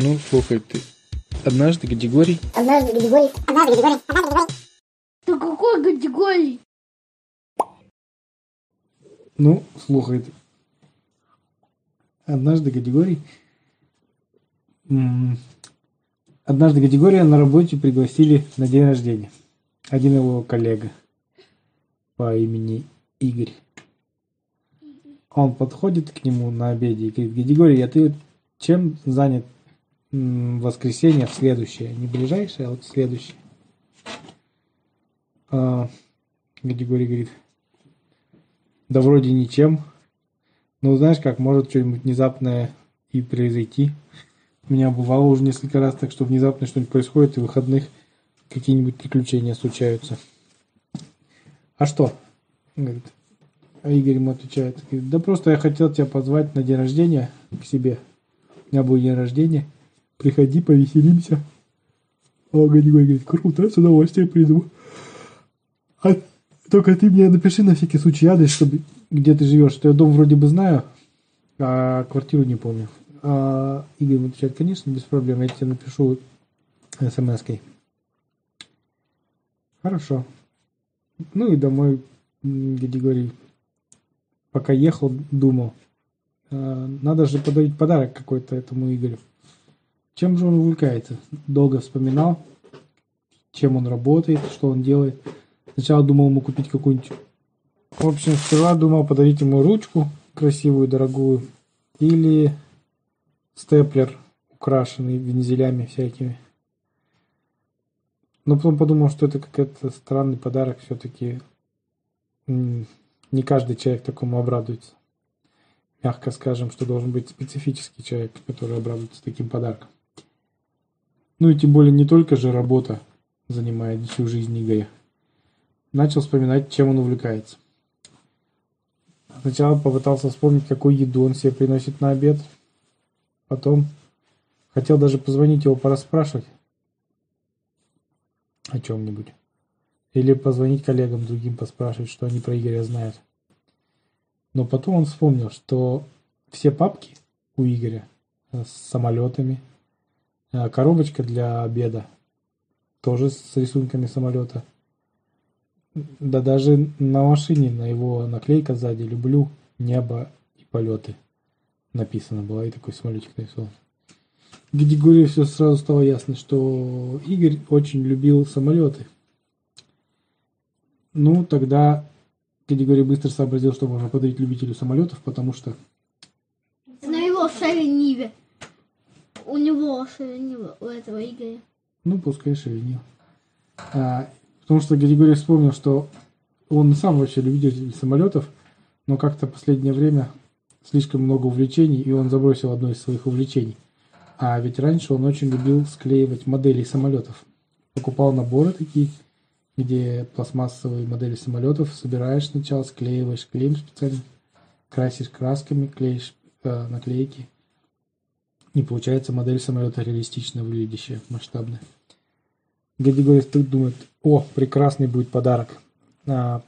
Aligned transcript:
Ну, 0.00 0.16
слухай, 0.30 0.60
ты 0.60 0.80
однажды 1.44 1.88
Гадигорий... 1.88 2.38
Однажды 2.54 2.92
Гадигорий... 2.92 3.30
Однажды 3.48 3.82
Гадигорий... 3.82 4.00
Однажды 4.06 4.22
Гадигорий... 4.30 4.54
Ты 5.24 5.38
какой 5.40 5.82
категории? 5.82 6.60
Ну, 9.38 9.64
слухай, 9.86 10.20
ты. 10.20 10.30
Однажды 12.26 12.70
Гадигорий... 12.70 13.20
м, 14.88 15.36
Однажды 16.44 16.80
Гадигория 16.80 17.24
на 17.24 17.36
работе 17.36 17.76
пригласили 17.76 18.44
на 18.56 18.68
день 18.68 18.84
рождения. 18.84 19.32
Один 19.88 20.14
его 20.14 20.42
коллега 20.42 20.92
по 22.14 22.36
имени 22.36 22.84
Игорь. 23.18 23.52
Он 25.30 25.56
подходит 25.56 26.12
к 26.12 26.22
нему 26.22 26.52
на 26.52 26.70
обеде 26.70 27.06
и 27.06 27.10
говорит, 27.10 27.34
Гадигорий, 27.34 27.84
а 27.84 27.88
ты 27.88 28.14
чем 28.60 28.96
занят 29.04 29.44
воскресенье 30.10 31.26
в 31.26 31.34
следующее? 31.34 31.94
Не 31.94 32.06
ближайшее, 32.06 32.68
а 32.68 32.70
вот 32.70 32.84
следующее. 32.84 33.36
А, 35.50 35.88
Гадигорий 36.62 37.06
говорит, 37.06 37.30
да 38.88 39.00
вроде 39.00 39.32
ничем. 39.32 39.80
Ну, 40.80 40.96
знаешь 40.96 41.18
как, 41.18 41.38
может 41.38 41.70
что-нибудь 41.70 42.04
внезапное 42.04 42.70
и 43.10 43.22
произойти. 43.22 43.90
У 44.68 44.74
меня 44.74 44.90
бывало 44.90 45.24
уже 45.24 45.42
несколько 45.42 45.80
раз 45.80 45.94
так, 45.94 46.10
что 46.10 46.24
внезапно 46.24 46.66
что-нибудь 46.66 46.92
происходит, 46.92 47.36
и 47.36 47.40
в 47.40 47.44
выходных 47.44 47.88
какие-нибудь 48.48 48.96
приключения 48.96 49.54
случаются. 49.54 50.18
А 51.76 51.86
что? 51.86 52.12
Говорит. 52.76 53.04
А 53.82 53.90
Игорь 53.90 54.14
ему 54.14 54.32
отвечает, 54.32 54.78
говорит, 54.90 55.08
да 55.10 55.18
просто 55.20 55.52
я 55.52 55.56
хотел 55.56 55.92
тебя 55.92 56.06
позвать 56.06 56.54
на 56.54 56.62
день 56.62 56.76
рождения 56.76 57.30
к 57.60 57.64
себе. 57.64 57.98
У 58.70 58.74
меня 58.74 58.82
будет 58.82 59.02
день 59.02 59.14
рождения. 59.14 59.66
Приходи, 60.18 60.60
повеселимся. 60.60 61.40
Гадигорий 62.52 63.06
говорит, 63.06 63.24
круто, 63.24 63.70
с 63.70 63.76
удовольствием 63.76 64.28
приду. 64.28 64.64
А 66.02 66.16
только 66.70 66.96
ты 66.96 67.08
мне 67.08 67.28
напиши 67.28 67.62
на 67.62 67.76
всякий 67.76 67.98
случай 67.98 68.26
адрес, 68.26 68.50
чтобы 68.50 68.80
где 69.10 69.34
ты 69.34 69.44
живешь. 69.44 69.72
Что 69.72 69.88
я 69.88 69.94
дом 69.94 70.12
вроде 70.12 70.34
бы 70.34 70.48
знаю, 70.48 70.82
а 71.58 72.04
квартиру 72.04 72.42
не 72.42 72.56
помню. 72.56 72.88
А 73.22 73.86
Игорь 74.00 74.16
ему 74.16 74.28
отвечает, 74.28 74.56
конечно, 74.56 74.90
без 74.90 75.02
проблем, 75.02 75.42
я 75.42 75.48
тебе 75.48 75.68
напишу 75.68 76.18
смс-кой. 77.00 77.60
Хорошо. 79.82 80.24
Ну 81.34 81.52
и 81.52 81.56
домой 81.56 82.02
м, 82.42 82.76
Григорий 82.76 83.30
пока 84.50 84.72
ехал, 84.72 85.12
думал, 85.30 85.74
а, 86.50 86.88
надо 87.02 87.26
же 87.26 87.38
подарить 87.38 87.76
подарок 87.76 88.14
какой-то 88.14 88.56
этому 88.56 88.92
Игорю. 88.92 89.18
Чем 90.18 90.36
же 90.36 90.48
он 90.48 90.54
увлекается? 90.54 91.16
Долго 91.46 91.78
вспоминал, 91.78 92.44
чем 93.52 93.76
он 93.76 93.86
работает, 93.86 94.40
что 94.50 94.70
он 94.70 94.82
делает. 94.82 95.22
Сначала 95.74 96.02
думал 96.02 96.28
ему 96.28 96.40
купить 96.40 96.68
какую-нибудь... 96.68 97.12
В 97.92 98.08
общем, 98.08 98.32
сперва 98.32 98.74
думал 98.74 99.06
подарить 99.06 99.40
ему 99.42 99.62
ручку 99.62 100.08
красивую, 100.34 100.88
дорогую. 100.88 101.42
Или 102.00 102.52
степлер, 103.54 104.18
украшенный 104.50 105.18
вензелями 105.18 105.86
всякими. 105.86 106.36
Но 108.44 108.56
потом 108.56 108.76
подумал, 108.76 109.10
что 109.10 109.26
это 109.26 109.38
какой-то 109.38 109.90
странный 109.90 110.36
подарок 110.36 110.80
все-таки. 110.80 111.40
Не 112.48 113.42
каждый 113.44 113.76
человек 113.76 114.02
такому 114.02 114.40
обрадуется. 114.40 114.94
Мягко 116.02 116.32
скажем, 116.32 116.72
что 116.72 116.86
должен 116.86 117.12
быть 117.12 117.28
специфический 117.28 118.02
человек, 118.02 118.32
который 118.48 118.78
обрадуется 118.78 119.22
таким 119.22 119.48
подарком. 119.48 119.86
Ну 121.38 121.50
и 121.50 121.58
тем 121.58 121.72
более 121.72 121.92
не 121.92 122.04
только 122.04 122.36
же 122.36 122.50
работа 122.50 123.00
занимает 123.48 124.04
всю 124.10 124.26
жизнь 124.26 124.58
Игоря. 124.60 124.88
Начал 125.92 126.20
вспоминать, 126.20 126.70
чем 126.70 126.88
он 126.88 126.98
увлекается. 126.98 127.56
Сначала 129.42 129.78
попытался 129.78 130.30
вспомнить, 130.30 130.66
какую 130.66 130.96
еду 130.96 131.24
он 131.24 131.34
себе 131.34 131.52
приносит 131.52 132.00
на 132.00 132.10
обед. 132.10 132.38
Потом 133.46 133.86
хотел 134.74 134.98
даже 134.98 135.18
позвонить 135.18 135.64
его 135.64 135.76
пораспрашивать 135.76 136.44
о 138.68 138.80
чем-нибудь. 138.80 139.28
Или 140.14 140.32
позвонить 140.32 140.84
коллегам 140.84 141.24
другим, 141.24 141.56
поспрашивать, 141.56 142.10
что 142.10 142.26
они 142.26 142.40
про 142.40 142.58
Игоря 142.58 142.82
знают. 142.82 143.14
Но 144.54 144.64
потом 144.64 144.96
он 144.96 145.04
вспомнил, 145.04 145.50
что 145.50 146.02
все 146.50 146.70
папки 146.70 147.14
у 147.56 147.64
Игоря 147.64 148.08
э, 148.52 148.64
с 148.64 148.70
самолетами, 148.70 149.60
коробочка 150.50 151.22
для 151.22 151.62
обеда 151.62 152.06
тоже 153.00 153.30
с 153.30 153.56
рисунками 153.56 154.06
самолета. 154.06 154.64
Да 155.94 156.40
даже 156.40 156.90
на 156.98 157.24
машине, 157.24 157.70
на 157.70 157.86
его 157.86 158.26
наклейка 158.26 158.74
сзади 158.74 159.02
«Люблю 159.02 159.48
небо 159.78 160.30
и 160.56 160.64
полеты» 160.64 161.16
написано 161.92 162.42
было, 162.42 162.66
и 162.66 162.70
такой 162.70 162.92
самолетик 162.94 163.36
нарисован. 163.36 163.70
Григорию 164.72 165.26
все 165.28 165.44
сразу 165.44 165.78
стало 165.78 166.02
ясно, 166.02 166.36
что 166.36 167.20
Игорь 167.26 167.58
очень 167.68 168.02
любил 168.02 168.44
самолеты. 168.46 169.06
Ну, 171.14 171.44
тогда 171.44 172.04
Григорий 172.68 173.02
быстро 173.02 173.30
сообразил, 173.30 173.72
что 173.72 173.88
можно 173.88 174.08
подарить 174.08 174.38
любителю 174.38 174.74
самолетов, 174.74 175.18
потому 175.20 175.52
что 175.52 175.74
На 177.02 177.18
его 177.18 177.48
шевениве. 177.48 178.30
У 179.48 179.56
него 179.56 180.06
шевениве, 180.06 180.74
у 180.78 180.84
этого 180.84 181.24
Игоря. 181.24 181.58
Ну, 182.04 182.18
пускай 182.18 182.54
шевелил. 182.54 182.98
А, 183.94 184.28
потому 184.60 184.80
что 184.80 184.94
Григорий 184.94 185.32
вспомнил, 185.32 185.72
что 185.72 186.06
он 186.68 186.94
сам 186.94 187.18
вообще 187.18 187.40
любитель 187.40 187.94
самолетов, 187.94 188.46
но 189.06 189.16
как-то 189.16 189.46
в 189.46 189.52
последнее 189.52 189.94
время 189.94 190.28
слишком 190.84 191.22
много 191.22 191.46
увлечений, 191.46 192.02
и 192.02 192.12
он 192.12 192.28
забросил 192.28 192.72
одно 192.72 192.90
из 192.90 193.00
своих 193.00 193.26
увлечений. 193.26 193.78
А 194.36 194.60
ведь 194.60 194.78
раньше 194.78 195.14
он 195.14 195.24
очень 195.24 195.48
любил 195.48 195.86
склеивать 195.86 196.46
модели 196.46 196.84
самолетов. 196.84 197.42
Покупал 197.94 198.32
наборы 198.32 198.72
такие, 198.72 199.08
где 199.78 200.26
пластмассовые 200.36 201.06
модели 201.06 201.36
самолетов 201.36 201.94
собираешь 201.94 202.48
сначала, 202.48 202.82
склеиваешь 202.82 203.48
клеем 203.50 203.76
специально, 203.76 204.20
красишь 204.90 205.30
красками, 205.30 205.86
клеишь 205.86 206.34
э, 206.64 206.86
наклейки. 206.88 207.48
И 208.74 208.82
получается 208.82 209.32
модель 209.32 209.60
самолета 209.60 210.02
реалистично 210.02 210.62
выглядящая, 210.62 211.20
масштабная. 211.30 211.80
Григорий 212.98 213.42
тут 213.42 213.70
думает, 213.70 213.94
о, 214.22 214.44
прекрасный 214.54 215.06
будет 215.06 215.30
подарок. 215.30 215.80
А, 216.26 216.62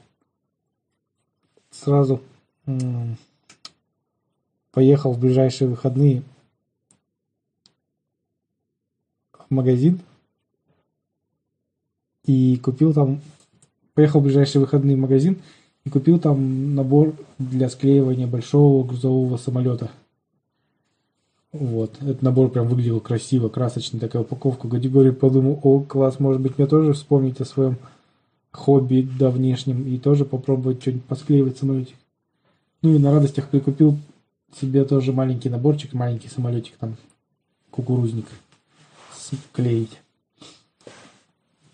сразу 1.69 2.21
м, 2.65 3.17
поехал 4.71 5.13
в 5.13 5.19
ближайшие 5.19 5.67
выходные 5.67 6.23
в 9.33 9.53
магазин 9.53 9.99
и 12.25 12.57
купил 12.57 12.93
там, 12.93 13.21
поехал 13.93 14.21
в 14.21 14.23
ближайшие 14.23 14.61
выходные 14.61 14.95
в 14.95 14.99
магазин 14.99 15.41
и 15.83 15.89
купил 15.89 16.19
там 16.19 16.75
набор 16.75 17.13
для 17.37 17.69
склеивания 17.69 18.27
большого 18.27 18.85
грузового 18.85 19.37
самолета. 19.37 19.91
Вот, 21.51 22.01
этот 22.01 22.21
набор 22.21 22.49
прям 22.49 22.67
выглядел 22.67 23.01
красиво, 23.01 23.49
красочно, 23.49 23.99
такая 23.99 24.21
упаковка. 24.21 24.67
Гадигорий 24.69 25.11
подумал, 25.11 25.59
о, 25.63 25.81
класс, 25.81 26.19
может 26.19 26.41
быть 26.41 26.57
мне 26.57 26.65
тоже 26.65 26.93
вспомнить 26.93 27.41
о 27.41 27.45
своем 27.45 27.77
хобби 28.51 29.01
давнешнем 29.19 29.85
и 29.85 29.97
тоже 29.97 30.23
попробовать 30.23 30.81
что-нибудь 30.81 31.05
посклеивать 31.05 31.57
самолетик. 31.57 31.97
Ну 32.81 32.95
и 32.95 32.99
на 32.99 33.11
радостях 33.11 33.49
прикупил 33.49 33.97
себе 34.59 34.85
тоже 34.85 35.11
маленький 35.11 35.49
наборчик, 35.49 35.93
маленький 35.93 36.29
самолетик 36.29 36.77
там, 36.77 36.95
кукурузник 37.69 38.27
склеить. 39.13 39.99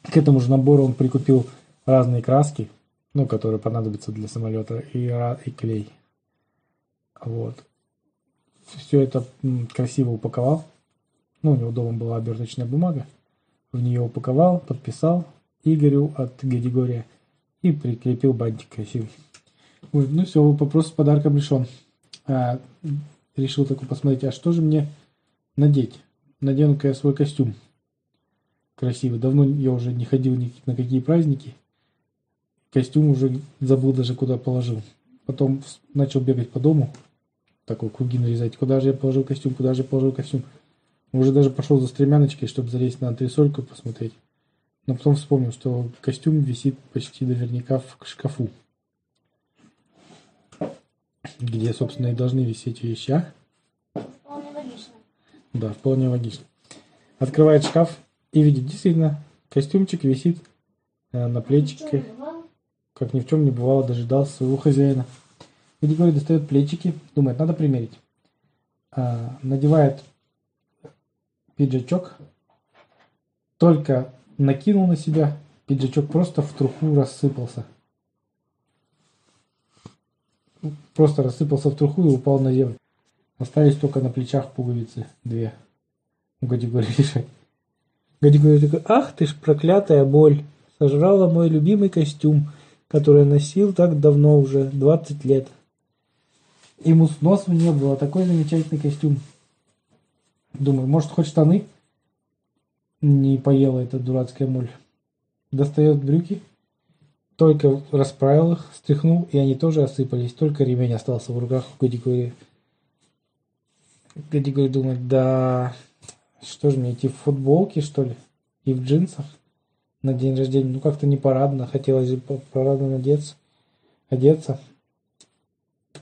К 0.03 0.17
этому 0.17 0.39
же 0.39 0.49
набору 0.49 0.85
он 0.85 0.93
прикупил 0.93 1.45
разные 1.85 2.21
краски, 2.21 2.69
ну, 3.13 3.25
которые 3.25 3.59
понадобятся 3.59 4.11
для 4.11 4.27
самолета, 4.27 4.79
и, 4.93 5.07
ра- 5.07 5.39
и 5.45 5.51
клей. 5.51 5.89
Вот. 7.19 7.63
Все 8.75 9.01
это 9.01 9.25
красиво 9.73 10.11
упаковал. 10.11 10.65
Ну, 11.41 11.51
у 11.51 11.55
него 11.55 11.71
дома 11.71 11.93
была 11.93 12.17
оберточная 12.17 12.65
бумага. 12.65 13.05
В 13.71 13.81
нее 13.81 14.01
упаковал, 14.01 14.59
подписал 14.59 15.25
Игорю 15.63 16.11
от 16.15 16.43
Григория 16.43 17.05
и 17.61 17.71
прикрепил 17.71 18.33
бантик 18.33 18.69
красивый. 18.69 19.09
Вот, 19.91 20.09
ну 20.09 20.25
все, 20.25 20.41
вопрос 20.41 20.87
с 20.87 20.91
подарком 20.91 21.37
решен. 21.37 21.65
А, 22.25 22.59
решил 23.35 23.65
такой 23.65 23.87
посмотреть, 23.87 24.23
а 24.23 24.31
что 24.31 24.51
же 24.51 24.61
мне 24.61 24.87
надеть? 25.55 25.99
Надену-ка 26.41 26.89
я 26.89 26.93
свой 26.93 27.13
костюм 27.13 27.55
красивый. 28.75 29.19
Давно 29.19 29.43
я 29.43 29.71
уже 29.71 29.91
не 29.91 30.05
ходил 30.05 30.35
ни 30.35 30.53
на 30.65 30.75
какие 30.75 30.99
праздники. 30.99 31.55
Костюм 32.71 33.09
уже 33.09 33.39
забыл 33.59 33.93
даже 33.93 34.13
куда 34.13 34.37
положил. 34.37 34.81
Потом 35.25 35.63
начал 35.93 36.21
бегать 36.21 36.51
по 36.51 36.59
дому, 36.59 36.93
такой 37.67 37.89
круги 37.89 38.17
нарезать. 38.17 38.57
Куда 38.57 38.79
же 38.79 38.87
я 38.87 38.93
положил 38.93 39.23
костюм, 39.23 39.53
куда 39.53 39.75
же 39.75 39.83
я 39.83 39.87
положил 39.87 40.11
костюм. 40.13 40.43
Уже 41.11 41.31
даже 41.31 41.49
пошел 41.49 41.79
за 41.79 41.87
стремяночкой, 41.87 42.47
чтобы 42.47 42.69
залезть 42.69 43.01
на 43.01 43.09
антресольку 43.09 43.61
и 43.61 43.65
посмотреть. 43.65 44.13
Но 44.87 44.95
потом 44.95 45.15
вспомнил, 45.15 45.51
что 45.51 45.89
костюм 46.01 46.39
висит 46.39 46.79
почти 46.93 47.25
наверняка 47.25 47.79
в 47.79 47.97
шкафу. 48.07 48.49
Где, 51.39 51.73
собственно, 51.73 52.07
и 52.07 52.15
должны 52.15 52.39
висеть 52.39 52.83
вещи, 52.83 53.11
а? 53.11 53.33
Вполне 53.93 54.49
логично. 54.55 54.93
Да, 55.53 55.73
вполне 55.73 56.07
логично. 56.07 56.45
Открывает 57.19 57.65
шкаф 57.65 57.97
и 58.31 58.41
видит, 58.41 58.65
действительно, 58.65 59.21
костюмчик 59.49 60.03
висит 60.05 60.37
э, 61.11 61.27
на 61.27 61.41
плечике, 61.41 62.05
как 62.93 63.13
ни 63.13 63.19
в 63.19 63.27
чем 63.27 63.43
не 63.43 63.51
бывало, 63.51 63.83
дожидался 63.83 64.37
своего 64.37 64.55
хозяина. 64.55 65.05
Григорий 65.81 66.11
достает 66.11 66.47
плечики, 66.47 66.93
думает, 67.13 67.37
надо 67.37 67.53
примерить. 67.53 67.99
А, 68.91 69.37
надевает 69.43 70.03
пиджачок, 71.55 72.17
только 73.57 74.11
накинул 74.37 74.87
на 74.87 74.95
себя, 74.95 75.37
пиджачок 75.65 76.09
просто 76.11 76.41
в 76.41 76.51
труху 76.53 76.95
рассыпался. 76.95 77.65
Просто 80.95 81.21
рассыпался 81.21 81.69
в 81.69 81.75
труху 81.75 82.03
и 82.03 82.15
упал 82.15 82.39
на 82.39 82.51
землю. 82.51 82.77
Остались 83.37 83.75
только 83.75 83.99
на 83.99 84.09
плечах 84.09 84.51
пуговицы 84.53 85.05
две. 85.23 85.53
У 86.41 86.47
Гадигория 86.47 86.89
лежать. 86.97 87.27
Гадигорий 88.19 88.59
такой, 88.59 88.81
ах 88.85 89.15
ты 89.15 89.27
ж 89.27 89.35
проклятая 89.35 90.03
боль, 90.05 90.43
сожрала 90.79 91.29
мой 91.29 91.49
любимый 91.49 91.89
костюм, 91.89 92.51
который 92.87 93.23
я 93.23 93.29
носил 93.29 93.73
так 93.73 93.99
давно 93.99 94.39
уже, 94.39 94.65
20 94.65 95.23
лет. 95.25 95.47
Ему 96.83 97.07
сносу 97.07 97.51
не 97.51 97.71
было, 97.71 97.95
такой 97.95 98.25
замечательный 98.25 98.79
костюм. 98.79 99.19
Думаю, 100.53 100.87
может, 100.87 101.11
хоть 101.11 101.27
штаны 101.27 101.65
не 103.01 103.37
поела 103.37 103.79
эта 103.79 103.99
дурацкая 103.99 104.47
моль. 104.47 104.69
Достает 105.51 106.03
брюки, 106.03 106.41
только 107.35 107.81
расправил 107.91 108.53
их, 108.53 108.65
стряхнул, 108.75 109.27
и 109.31 109.37
они 109.37 109.55
тоже 109.55 109.83
осыпались. 109.83 110.33
Только 110.33 110.63
ремень 110.63 110.93
остался 110.93 111.31
в 111.31 111.39
руках 111.39 111.65
у 111.67 111.85
Гадигория. 111.85 112.33
Гадигорий 114.31 114.69
думает, 114.69 115.07
да, 115.07 115.75
что 116.41 116.71
же 116.71 116.77
мне 116.77 116.93
идти 116.93 117.07
в 117.07 117.15
футболке, 117.15 117.81
что 117.81 118.03
ли? 118.03 118.15
И 118.65 118.73
в 118.73 118.83
джинсах 118.83 119.25
на 120.01 120.13
день 120.13 120.35
рождения? 120.35 120.73
Ну, 120.73 120.79
как-то 120.79 121.05
не 121.05 121.17
парадно. 121.17 121.67
Хотелось 121.67 122.09
по- 122.21 122.41
парадно 122.51 122.89
надеться, 122.89 123.35
одеться. 124.09 124.59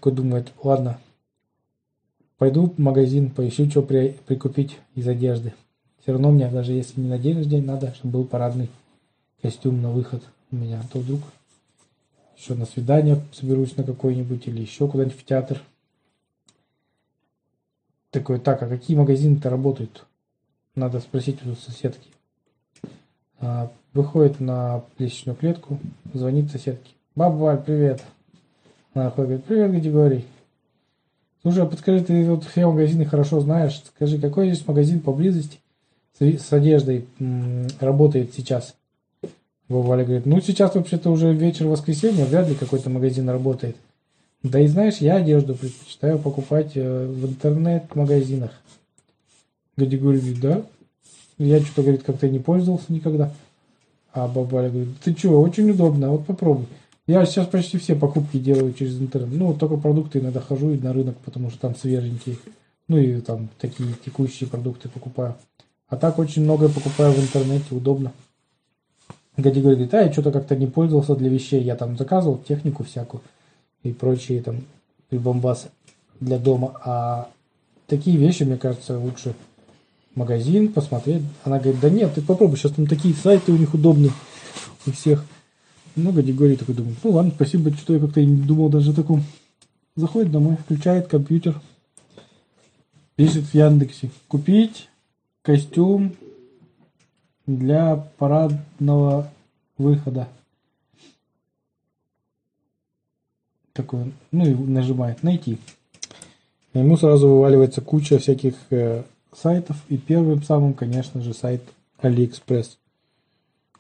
Такой 0.06 0.18
думает, 0.18 0.54
ладно, 0.62 1.00
пойду 2.38 2.70
в 2.70 2.78
магазин, 2.78 3.32
поищу, 3.32 3.68
что 3.68 3.82
при- 3.82 4.16
прикупить 4.28 4.78
из 4.94 5.08
одежды. 5.08 5.56
Все 6.00 6.12
равно 6.12 6.30
мне, 6.30 6.48
даже 6.48 6.74
если 6.74 7.02
не 7.02 7.08
на 7.08 7.18
день 7.18 7.38
рождения, 7.38 7.66
надо, 7.66 7.92
чтобы 7.96 8.20
был 8.20 8.26
парадный 8.26 8.70
костюм 9.42 9.82
на 9.82 9.90
выход 9.90 10.22
у 10.52 10.58
меня. 10.58 10.80
А 10.80 10.94
то 10.94 11.00
вдруг 11.00 11.22
еще 12.38 12.54
на 12.54 12.68
свидание 12.68 13.20
соберусь 13.34 13.78
на 13.78 13.84
какой-нибудь 13.84 14.46
или 14.48 14.62
еще 14.62 14.88
куда-нибудь 14.88 15.18
в 15.18 15.26
театр. 15.26 15.60
Такой, 18.12 18.40
так, 18.40 18.62
а 18.62 18.68
какие 18.68 18.96
магазины-то 18.96 19.50
работают? 19.50 20.06
Надо 20.76 21.00
спросить 21.00 21.44
у 21.48 21.56
соседки. 21.56 22.10
А, 23.40 23.72
выходит 23.94 24.40
на 24.40 24.84
лестничную 25.00 25.36
клетку, 25.36 25.80
звонит 26.14 26.52
соседке. 26.52 26.92
Баба 27.16 27.38
Валь, 27.38 27.64
привет. 27.64 28.04
Выходит, 28.96 29.16
говорит, 29.16 29.44
привет, 29.44 29.72
Григорий. 29.72 30.26
Слушай, 31.42 31.64
а 31.64 31.66
подскажи, 31.66 32.02
ты 32.02 32.24
вот 32.24 32.46
все 32.46 32.66
магазины 32.66 33.04
хорошо 33.04 33.42
знаешь. 33.42 33.84
Скажи, 33.94 34.18
какой 34.20 34.48
здесь 34.48 34.66
магазин 34.66 35.02
поблизости 35.02 35.60
с, 36.18 36.54
одеждой 36.54 37.06
работает 37.82 38.34
сейчас? 38.34 38.74
Валя 39.68 40.06
говорит, 40.06 40.26
ну 40.26 40.40
сейчас 40.40 40.76
вообще-то 40.76 41.12
уже 41.12 41.34
вечер 41.34 41.68
воскресенья, 41.68 42.24
вряд 42.24 42.48
ли 42.48 42.56
какой-то 42.56 42.90
магазин 42.90 43.28
работает. 43.30 43.76
Да 44.44 44.62
и 44.62 44.68
знаешь, 44.68 44.98
я 44.98 45.18
одежду 45.18 45.56
предпочитаю 45.56 46.18
покупать 46.18 46.72
э, 46.76 47.06
в 47.08 47.26
интернет-магазинах. 47.26 48.52
Гадигорий 49.76 50.20
говорит, 50.20 50.40
да? 50.40 50.62
Я 51.38 51.60
что-то, 51.60 51.82
говорит, 51.82 52.04
как-то 52.04 52.30
не 52.30 52.40
пользовался 52.40 52.94
никогда. 52.94 53.34
А 54.14 54.30
баба 54.30 54.56
Валя 54.56 54.70
говорит, 54.70 55.00
ты 55.04 55.14
что, 55.18 55.42
очень 55.42 55.70
удобно, 55.70 56.12
вот 56.12 56.26
попробуй. 56.26 56.68
Я 57.08 57.24
сейчас 57.26 57.48
почти 57.48 57.78
все 57.78 57.96
покупки 57.96 58.38
делаю 58.38 58.74
через 58.74 59.00
интернет. 59.00 59.30
Ну, 59.32 59.54
только 59.54 59.78
продукты 59.78 60.20
иногда 60.20 60.40
хожу 60.40 60.72
и 60.72 60.78
на 60.78 60.92
рынок, 60.92 61.16
потому 61.24 61.52
что 61.52 61.60
там 61.60 61.76
свеженькие. 61.76 62.38
Ну, 62.88 62.98
и 62.98 63.22
там 63.22 63.50
такие 63.60 63.94
текущие 64.04 64.50
продукты 64.50 64.90
покупаю. 64.90 65.36
А 65.88 65.98
так 65.98 66.18
очень 66.18 66.44
многое 66.44 66.70
покупаю 66.70 67.12
в 67.12 67.20
интернете, 67.20 67.76
удобно. 67.76 68.12
Гадигорий 69.38 69.76
говорит, 69.76 69.94
а 69.94 70.02
я 70.02 70.12
что-то 70.12 70.32
как-то 70.32 70.56
не 70.56 70.66
пользовался 70.66 71.16
для 71.16 71.30
вещей. 71.30 71.62
Я 71.62 71.76
там 71.76 71.96
заказывал 71.98 72.38
технику 72.38 72.84
всякую 72.84 73.22
и 73.84 73.92
прочие 73.92 74.42
там 74.42 74.64
прибамбасы 75.10 75.70
для 76.20 76.40
дома. 76.40 76.74
А 76.84 77.30
такие 77.86 78.18
вещи, 78.18 78.44
мне 78.44 78.58
кажется, 78.58 78.98
лучше 78.98 79.36
магазин 80.16 80.74
посмотреть. 80.74 81.22
Она 81.44 81.60
говорит, 81.60 81.82
да 81.82 81.90
нет, 81.90 82.16
ты 82.16 82.22
попробуй, 82.22 82.58
сейчас 82.58 82.72
там 82.72 82.88
такие 82.88 83.14
сайты 83.14 83.52
у 83.52 83.58
них 83.58 83.74
удобные 83.76 84.12
у 84.88 84.92
всех. 84.92 85.24
Ну, 85.96 86.12
Гадигорий 86.12 86.58
такой 86.58 86.76
думает, 86.76 86.98
ну 87.04 87.12
ладно, 87.12 87.32
спасибо, 87.34 87.72
что 87.72 87.94
я 87.94 88.00
как-то 88.00 88.20
и 88.20 88.26
не 88.26 88.42
думал 88.42 88.70
даже 88.70 88.92
о 88.92 88.94
таком. 88.94 89.24
Заходит 89.96 90.32
домой, 90.32 90.58
включает 90.58 91.08
компьютер, 91.08 91.62
пишет 93.16 93.46
в 93.46 93.54
Яндексе, 93.54 94.12
купить 94.28 94.90
костюм 95.42 96.16
для 97.48 97.96
парадного 98.18 99.32
выхода. 99.78 100.28
Такой, 103.72 104.12
ну 104.32 104.46
и 104.46 104.54
нажимает 104.54 105.24
найти. 105.24 105.60
И 106.74 106.80
ему 106.80 106.98
сразу 106.98 107.30
вываливается 107.30 107.82
куча 107.82 108.20
всяких 108.20 108.56
э, 108.70 109.04
сайтов. 109.34 109.78
И 109.90 109.98
первым 109.98 110.44
самым, 110.44 110.74
конечно 110.74 111.22
же, 111.22 111.34
сайт 111.34 111.62
Алиэкспресс. 112.00 112.78